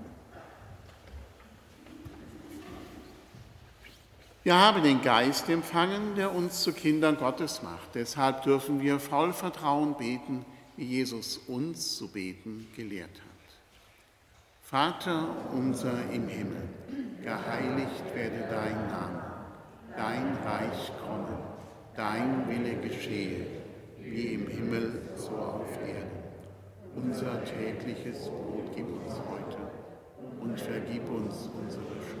Wir 4.43 4.55
haben 4.55 4.81
den 4.81 5.03
Geist 5.03 5.49
empfangen, 5.49 6.15
der 6.15 6.33
uns 6.33 6.63
zu 6.63 6.73
Kindern 6.73 7.15
Gottes 7.15 7.61
macht. 7.61 7.93
Deshalb 7.93 8.41
dürfen 8.41 8.81
wir 8.81 8.99
voll 8.99 9.33
Vertrauen 9.33 9.95
beten, 9.95 10.43
wie 10.77 10.85
Jesus 10.85 11.37
uns 11.47 11.95
zu 11.95 12.07
beten 12.07 12.67
gelehrt 12.75 13.11
hat. 13.11 13.31
Vater 14.63 15.27
unser 15.53 15.93
im 16.11 16.27
Himmel, 16.27 16.63
geheiligt 17.21 18.15
werde 18.15 18.47
dein 18.49 18.87
Name, 18.87 19.23
dein 19.95 20.35
Reich 20.43 20.91
komme, 21.05 21.37
dein 21.95 22.47
Wille 22.47 22.77
geschehe, 22.77 23.45
wie 23.99 24.33
im 24.33 24.47
Himmel 24.47 25.11
so 25.17 25.35
auf 25.35 25.69
Erden. 25.85 26.09
Unser 26.95 27.43
tägliches 27.45 28.27
Brot 28.27 28.71
gib 28.75 28.87
uns 28.87 29.13
heute 29.29 29.61
und 30.39 30.59
vergib 30.59 31.07
uns 31.11 31.47
unsere 31.53 31.83
Schuld, 32.09 32.20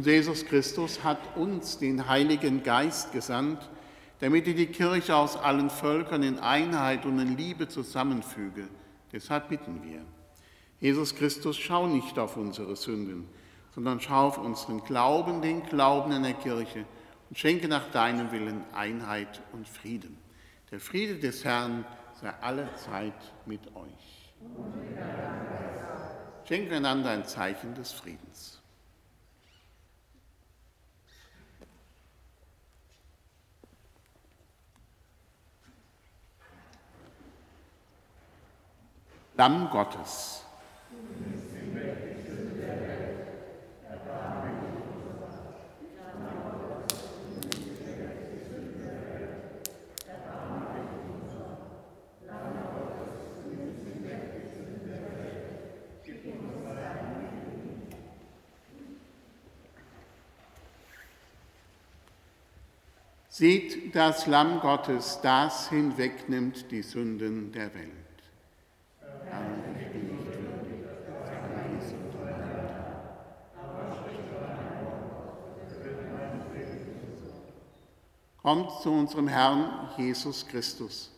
Und 0.00 0.06
Jesus 0.06 0.46
Christus 0.46 1.04
hat 1.04 1.18
uns 1.36 1.76
den 1.76 2.08
Heiligen 2.08 2.62
Geist 2.62 3.12
gesandt, 3.12 3.68
damit 4.20 4.46
er 4.46 4.54
die 4.54 4.68
Kirche 4.68 5.14
aus 5.14 5.36
allen 5.36 5.68
Völkern 5.68 6.22
in 6.22 6.38
Einheit 6.38 7.04
und 7.04 7.18
in 7.18 7.36
Liebe 7.36 7.68
zusammenfüge. 7.68 8.68
Deshalb 9.12 9.50
bitten 9.50 9.82
wir. 9.82 10.00
Jesus 10.80 11.14
Christus, 11.14 11.58
schau 11.58 11.86
nicht 11.86 12.18
auf 12.18 12.38
unsere 12.38 12.76
Sünden, 12.76 13.28
sondern 13.74 14.00
schau 14.00 14.28
auf 14.28 14.38
unseren 14.38 14.82
Glauben, 14.84 15.42
den 15.42 15.64
Glauben 15.64 16.12
in 16.12 16.22
der 16.22 16.32
Kirche 16.32 16.86
und 17.28 17.38
schenke 17.38 17.68
nach 17.68 17.90
deinem 17.90 18.32
Willen 18.32 18.64
Einheit 18.72 19.42
und 19.52 19.68
Frieden. 19.68 20.16
Der 20.70 20.80
Friede 20.80 21.16
des 21.16 21.44
Herrn 21.44 21.84
sei 22.20 22.32
alle 22.40 22.74
Zeit 22.74 23.14
mit 23.46 23.74
euch. 23.74 24.34
Schenken 26.44 26.74
einander 26.74 27.10
ein 27.10 27.24
Zeichen 27.24 27.74
des 27.74 27.92
Friedens. 27.92 28.60
Lamm 39.36 39.70
Gottes. 39.70 40.44
Seht 63.40 63.96
das 63.96 64.26
Lamm 64.26 64.60
Gottes, 64.60 65.18
das 65.22 65.70
hinwegnimmt 65.70 66.70
die 66.70 66.82
Sünden 66.82 67.50
der 67.52 67.72
Welt. 67.72 67.90
Kommt 78.42 78.82
zu 78.82 78.90
unserem 78.90 79.28
Herrn 79.28 79.88
Jesus 79.96 80.46
Christus, 80.46 81.10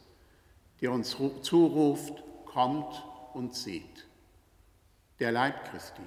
der 0.81 0.93
uns 0.93 1.17
zuruft, 1.43 2.23
kommt 2.45 3.05
und 3.35 3.53
seht. 3.53 4.07
Der 5.19 5.33
Leib 5.33 5.69
Christi. 5.73 6.03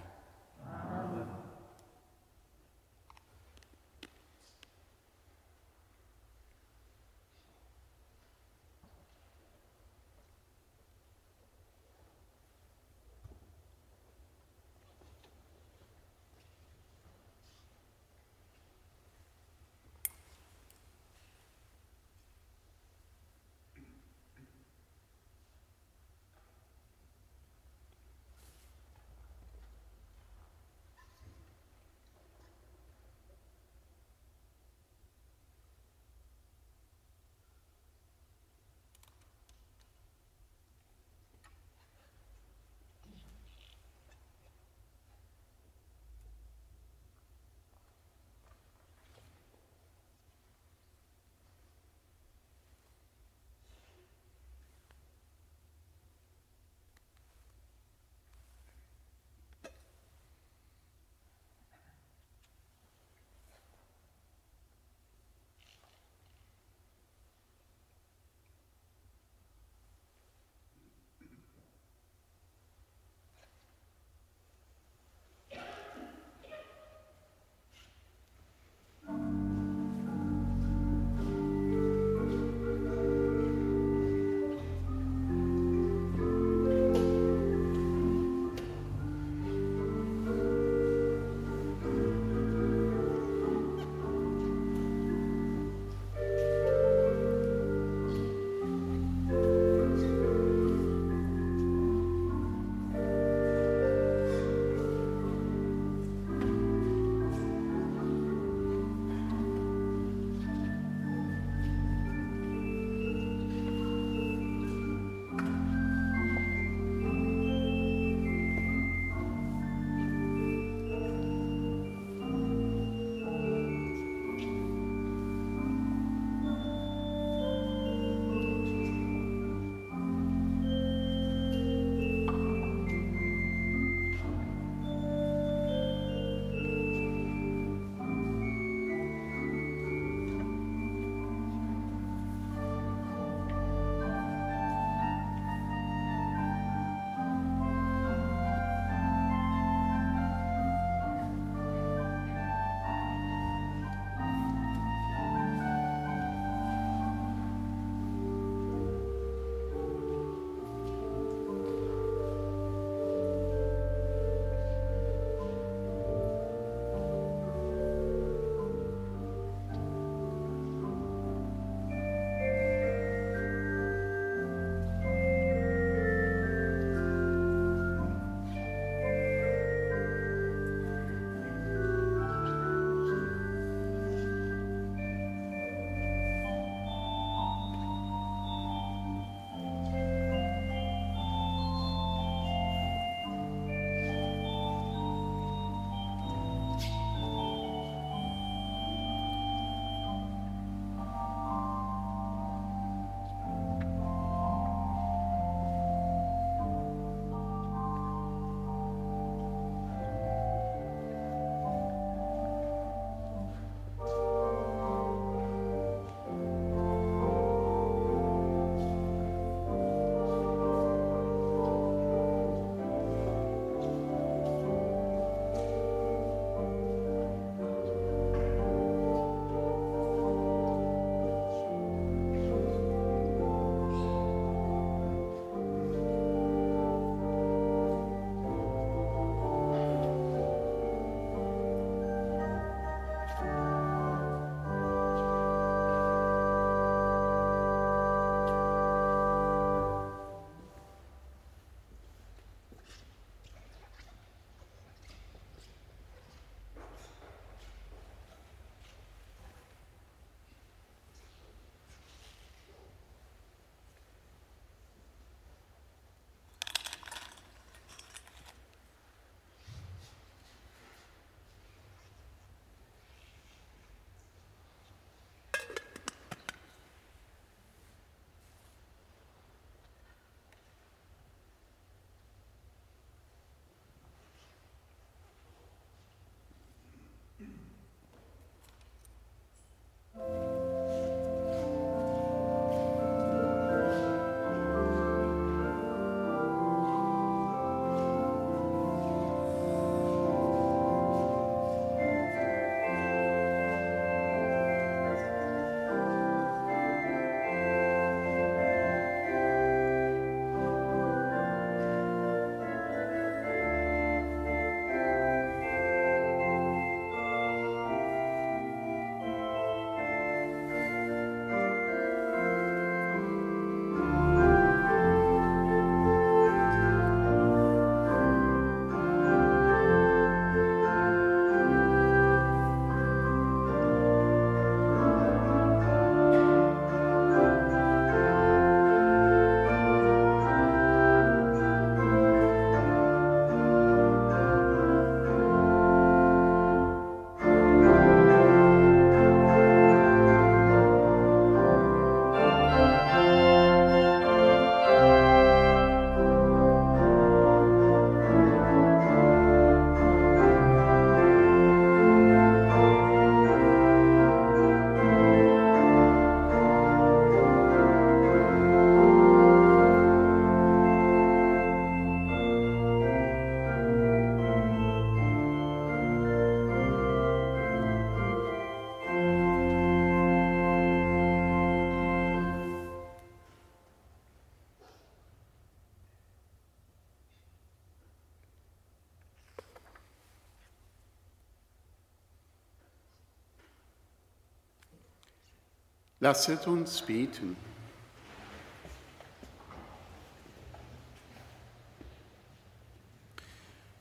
Lasset 396.25 396.65
uns 396.65 397.03
beten. 397.03 397.55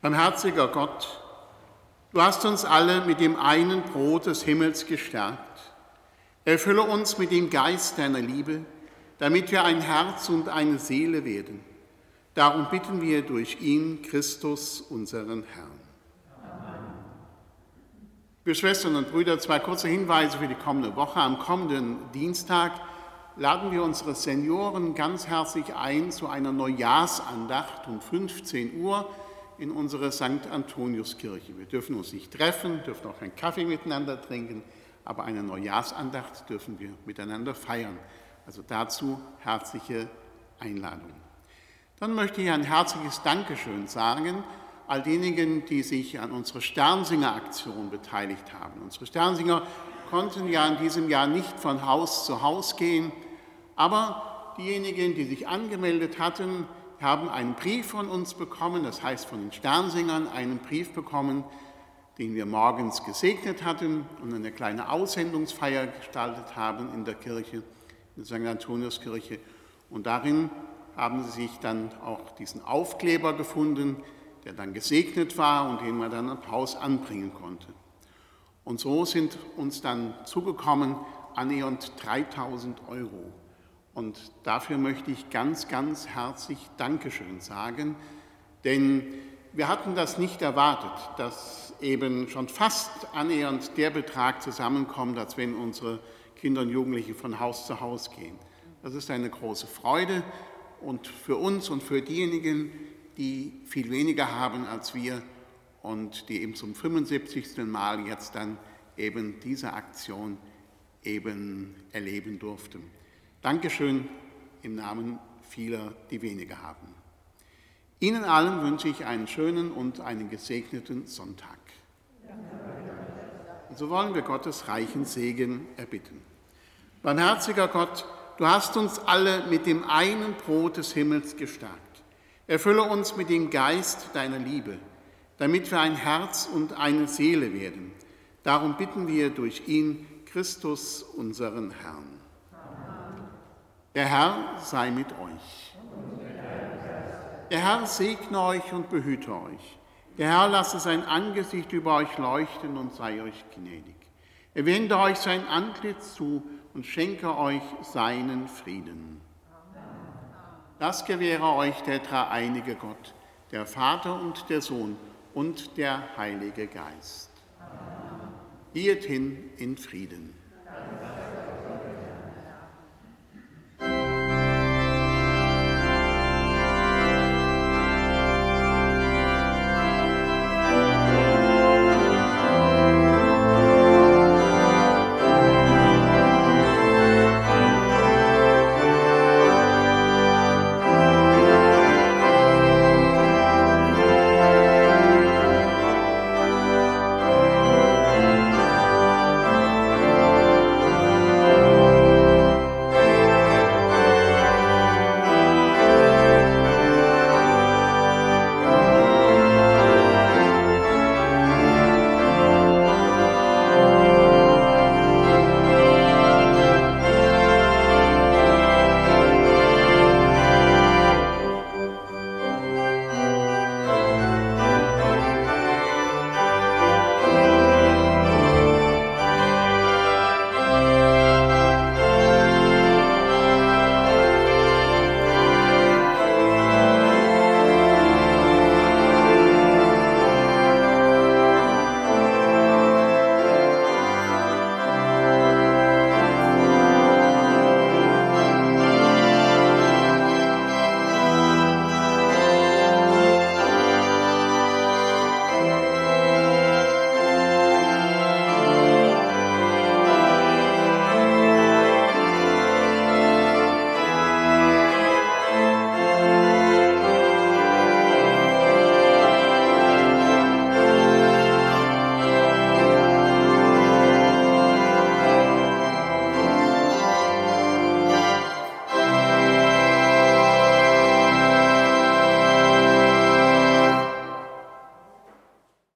Barmherziger 0.00 0.68
Gott, 0.68 1.20
du 2.14 2.22
hast 2.22 2.46
uns 2.46 2.64
alle 2.64 3.02
mit 3.02 3.20
dem 3.20 3.36
einen 3.36 3.82
Brot 3.82 4.24
des 4.24 4.42
Himmels 4.42 4.86
gestärkt. 4.86 5.70
Erfülle 6.46 6.80
uns 6.80 7.18
mit 7.18 7.30
dem 7.30 7.50
Geist 7.50 7.98
deiner 7.98 8.22
Liebe, 8.22 8.64
damit 9.18 9.52
wir 9.52 9.62
ein 9.64 9.82
Herz 9.82 10.30
und 10.30 10.48
eine 10.48 10.78
Seele 10.78 11.26
werden. 11.26 11.62
Darum 12.32 12.70
bitten 12.70 13.02
wir 13.02 13.20
durch 13.20 13.60
ihn, 13.60 14.00
Christus, 14.00 14.80
unseren 14.80 15.44
Herrn. 15.52 15.83
Liebe 18.46 18.56
Schwestern 18.56 18.94
und 18.96 19.10
Brüder, 19.10 19.38
zwei 19.38 19.58
kurze 19.58 19.88
Hinweise 19.88 20.36
für 20.36 20.46
die 20.46 20.54
kommende 20.54 20.94
Woche. 20.96 21.18
Am 21.18 21.38
kommenden 21.38 22.12
Dienstag 22.12 22.72
laden 23.36 23.72
wir 23.72 23.82
unsere 23.82 24.14
Senioren 24.14 24.94
ganz 24.94 25.26
herzlich 25.26 25.74
ein 25.74 26.12
zu 26.12 26.28
einer 26.28 26.52
Neujahrsandacht 26.52 27.88
um 27.88 28.02
15 28.02 28.82
Uhr 28.82 29.08
in 29.56 29.70
unsere 29.70 30.12
St. 30.12 30.46
Antoniuskirche. 30.52 31.56
Wir 31.56 31.64
dürfen 31.64 31.96
uns 31.96 32.12
nicht 32.12 32.34
treffen, 32.34 32.82
dürfen 32.84 33.08
auch 33.08 33.18
keinen 33.18 33.34
Kaffee 33.34 33.64
miteinander 33.64 34.20
trinken, 34.20 34.62
aber 35.06 35.24
eine 35.24 35.42
Neujahrsandacht 35.42 36.46
dürfen 36.50 36.78
wir 36.78 36.90
miteinander 37.06 37.54
feiern. 37.54 37.98
Also 38.44 38.60
dazu 38.60 39.18
herzliche 39.38 40.06
Einladung. 40.60 41.14
Dann 41.98 42.12
möchte 42.12 42.42
ich 42.42 42.50
ein 42.50 42.64
herzliches 42.64 43.22
Dankeschön 43.22 43.86
sagen 43.86 44.44
all 44.86 45.02
denjenigen, 45.02 45.64
die 45.64 45.82
sich 45.82 46.20
an 46.20 46.30
unserer 46.30 46.60
Sternsinger-Aktion 46.60 47.90
beteiligt 47.90 48.52
haben. 48.52 48.80
Unsere 48.82 49.06
Sternsinger 49.06 49.62
konnten 50.10 50.48
ja 50.48 50.66
in 50.66 50.78
diesem 50.78 51.08
Jahr 51.08 51.26
nicht 51.26 51.58
von 51.58 51.86
Haus 51.86 52.26
zu 52.26 52.42
Haus 52.42 52.76
gehen, 52.76 53.12
aber 53.76 54.54
diejenigen, 54.58 55.14
die 55.14 55.24
sich 55.24 55.48
angemeldet 55.48 56.18
hatten, 56.18 56.66
haben 57.00 57.28
einen 57.28 57.54
Brief 57.54 57.86
von 57.86 58.08
uns 58.08 58.34
bekommen, 58.34 58.84
das 58.84 59.02
heißt 59.02 59.26
von 59.26 59.40
den 59.40 59.52
Sternsingern 59.52 60.28
einen 60.28 60.58
Brief 60.58 60.92
bekommen, 60.92 61.44
den 62.18 62.34
wir 62.34 62.46
morgens 62.46 63.02
gesegnet 63.02 63.64
hatten 63.64 64.06
und 64.22 64.32
eine 64.32 64.52
kleine 64.52 64.90
Aussendungsfeier 64.90 65.88
gestaltet 65.88 66.54
haben 66.54 66.94
in 66.94 67.04
der 67.04 67.14
Kirche, 67.14 67.56
in 67.56 67.64
der 68.16 68.24
St. 68.24 68.46
Antoniuskirche. 68.46 69.40
Und 69.90 70.06
darin 70.06 70.50
haben 70.96 71.24
sie 71.24 71.42
sich 71.42 71.58
dann 71.60 71.90
auch 72.04 72.30
diesen 72.36 72.62
Aufkleber 72.62 73.32
gefunden, 73.32 73.96
der 74.44 74.52
dann 74.52 74.74
gesegnet 74.74 75.38
war 75.38 75.68
und 75.68 75.80
den 75.80 75.96
man 75.96 76.10
dann 76.10 76.28
am 76.28 76.50
Haus 76.50 76.76
anbringen 76.76 77.32
konnte. 77.32 77.68
Und 78.64 78.80
so 78.80 79.04
sind 79.04 79.38
uns 79.56 79.80
dann 79.80 80.14
zugekommen 80.24 80.96
annähernd 81.34 81.92
3000 82.02 82.88
Euro. 82.88 83.32
Und 83.92 84.32
dafür 84.42 84.78
möchte 84.78 85.10
ich 85.10 85.30
ganz, 85.30 85.68
ganz 85.68 86.08
herzlich 86.08 86.58
Dankeschön 86.76 87.40
sagen, 87.40 87.96
denn 88.64 89.14
wir 89.52 89.68
hatten 89.68 89.94
das 89.94 90.18
nicht 90.18 90.42
erwartet, 90.42 90.90
dass 91.16 91.74
eben 91.80 92.28
schon 92.28 92.48
fast 92.48 93.14
annähernd 93.14 93.76
der 93.76 93.90
Betrag 93.90 94.42
zusammenkommt, 94.42 95.16
als 95.16 95.36
wenn 95.36 95.54
unsere 95.54 96.00
Kinder 96.34 96.62
und 96.62 96.70
Jugendliche 96.70 97.14
von 97.14 97.38
Haus 97.38 97.66
zu 97.66 97.80
Haus 97.80 98.10
gehen. 98.10 98.36
Das 98.82 98.94
ist 98.94 99.10
eine 99.10 99.30
große 99.30 99.68
Freude 99.68 100.24
und 100.80 101.06
für 101.06 101.36
uns 101.36 101.70
und 101.70 101.82
für 101.82 102.02
diejenigen, 102.02 102.72
die 103.16 103.60
viel 103.66 103.90
weniger 103.90 104.32
haben 104.32 104.66
als 104.66 104.94
wir 104.94 105.22
und 105.82 106.28
die 106.28 106.42
eben 106.42 106.54
zum 106.54 106.74
75. 106.74 107.58
Mal 107.58 108.06
jetzt 108.06 108.34
dann 108.34 108.58
eben 108.96 109.40
diese 109.40 109.72
Aktion 109.72 110.38
eben 111.02 111.74
erleben 111.92 112.38
durften. 112.38 112.82
Dankeschön 113.42 114.08
im 114.62 114.76
Namen 114.76 115.18
vieler, 115.48 115.94
die 116.10 116.22
weniger 116.22 116.62
haben. 116.62 116.94
Ihnen 118.00 118.24
allen 118.24 118.62
wünsche 118.62 118.88
ich 118.88 119.04
einen 119.04 119.26
schönen 119.26 119.70
und 119.70 120.00
einen 120.00 120.30
gesegneten 120.30 121.06
Sonntag. 121.06 121.58
Und 123.68 123.78
so 123.78 123.90
wollen 123.90 124.14
wir 124.14 124.22
Gottes 124.22 124.68
reichen 124.68 125.04
Segen 125.04 125.66
erbitten. 125.76 126.20
Barmherziger 127.02 127.68
Gott, 127.68 128.06
du 128.38 128.46
hast 128.46 128.76
uns 128.76 128.98
alle 128.98 129.46
mit 129.48 129.66
dem 129.66 129.84
einen 129.84 130.34
Brot 130.34 130.78
des 130.78 130.92
Himmels 130.92 131.36
gestärkt. 131.36 131.83
Erfülle 132.46 132.82
uns 132.82 133.16
mit 133.16 133.30
dem 133.30 133.48
Geist 133.48 134.10
deiner 134.12 134.38
Liebe, 134.38 134.78
damit 135.38 135.70
wir 135.70 135.80
ein 135.80 135.96
Herz 135.96 136.46
und 136.52 136.74
eine 136.74 137.08
Seele 137.08 137.54
werden. 137.54 137.92
Darum 138.42 138.76
bitten 138.76 139.08
wir 139.08 139.30
durch 139.30 139.66
ihn, 139.66 140.06
Christus, 140.26 141.02
unseren 141.02 141.70
Herrn. 141.70 142.20
Der 143.94 144.06
Herr 144.06 144.58
sei 144.58 144.90
mit 144.90 145.06
euch. 145.12 145.74
Der 147.50 147.60
Herr 147.60 147.86
segne 147.86 148.40
euch 148.40 148.72
und 148.72 148.90
behüte 148.90 149.32
euch. 149.32 149.78
Der 150.18 150.28
Herr 150.28 150.48
lasse 150.48 150.80
sein 150.80 151.02
Angesicht 151.02 151.72
über 151.72 151.96
euch 151.96 152.18
leuchten 152.18 152.76
und 152.76 152.92
sei 152.94 153.22
euch 153.22 153.44
gnädig. 153.54 153.94
Er 154.52 154.66
wende 154.66 154.98
euch 154.98 155.16
sein 155.16 155.46
Antlitz 155.46 156.14
zu 156.14 156.42
und 156.74 156.84
schenke 156.84 157.36
euch 157.38 157.62
seinen 157.82 158.48
Frieden. 158.48 159.20
Das 160.78 161.04
gewähre 161.04 161.54
euch 161.54 161.80
der 161.82 162.00
dreieinige 162.00 162.74
Gott, 162.74 163.14
der 163.52 163.64
Vater 163.64 164.20
und 164.20 164.50
der 164.50 164.60
Sohn 164.60 164.96
und 165.32 165.76
der 165.76 166.16
Heilige 166.16 166.66
Geist. 166.66 167.30
Geht 168.72 169.04
hin 169.04 169.50
in 169.56 169.76
Frieden. 169.76 170.34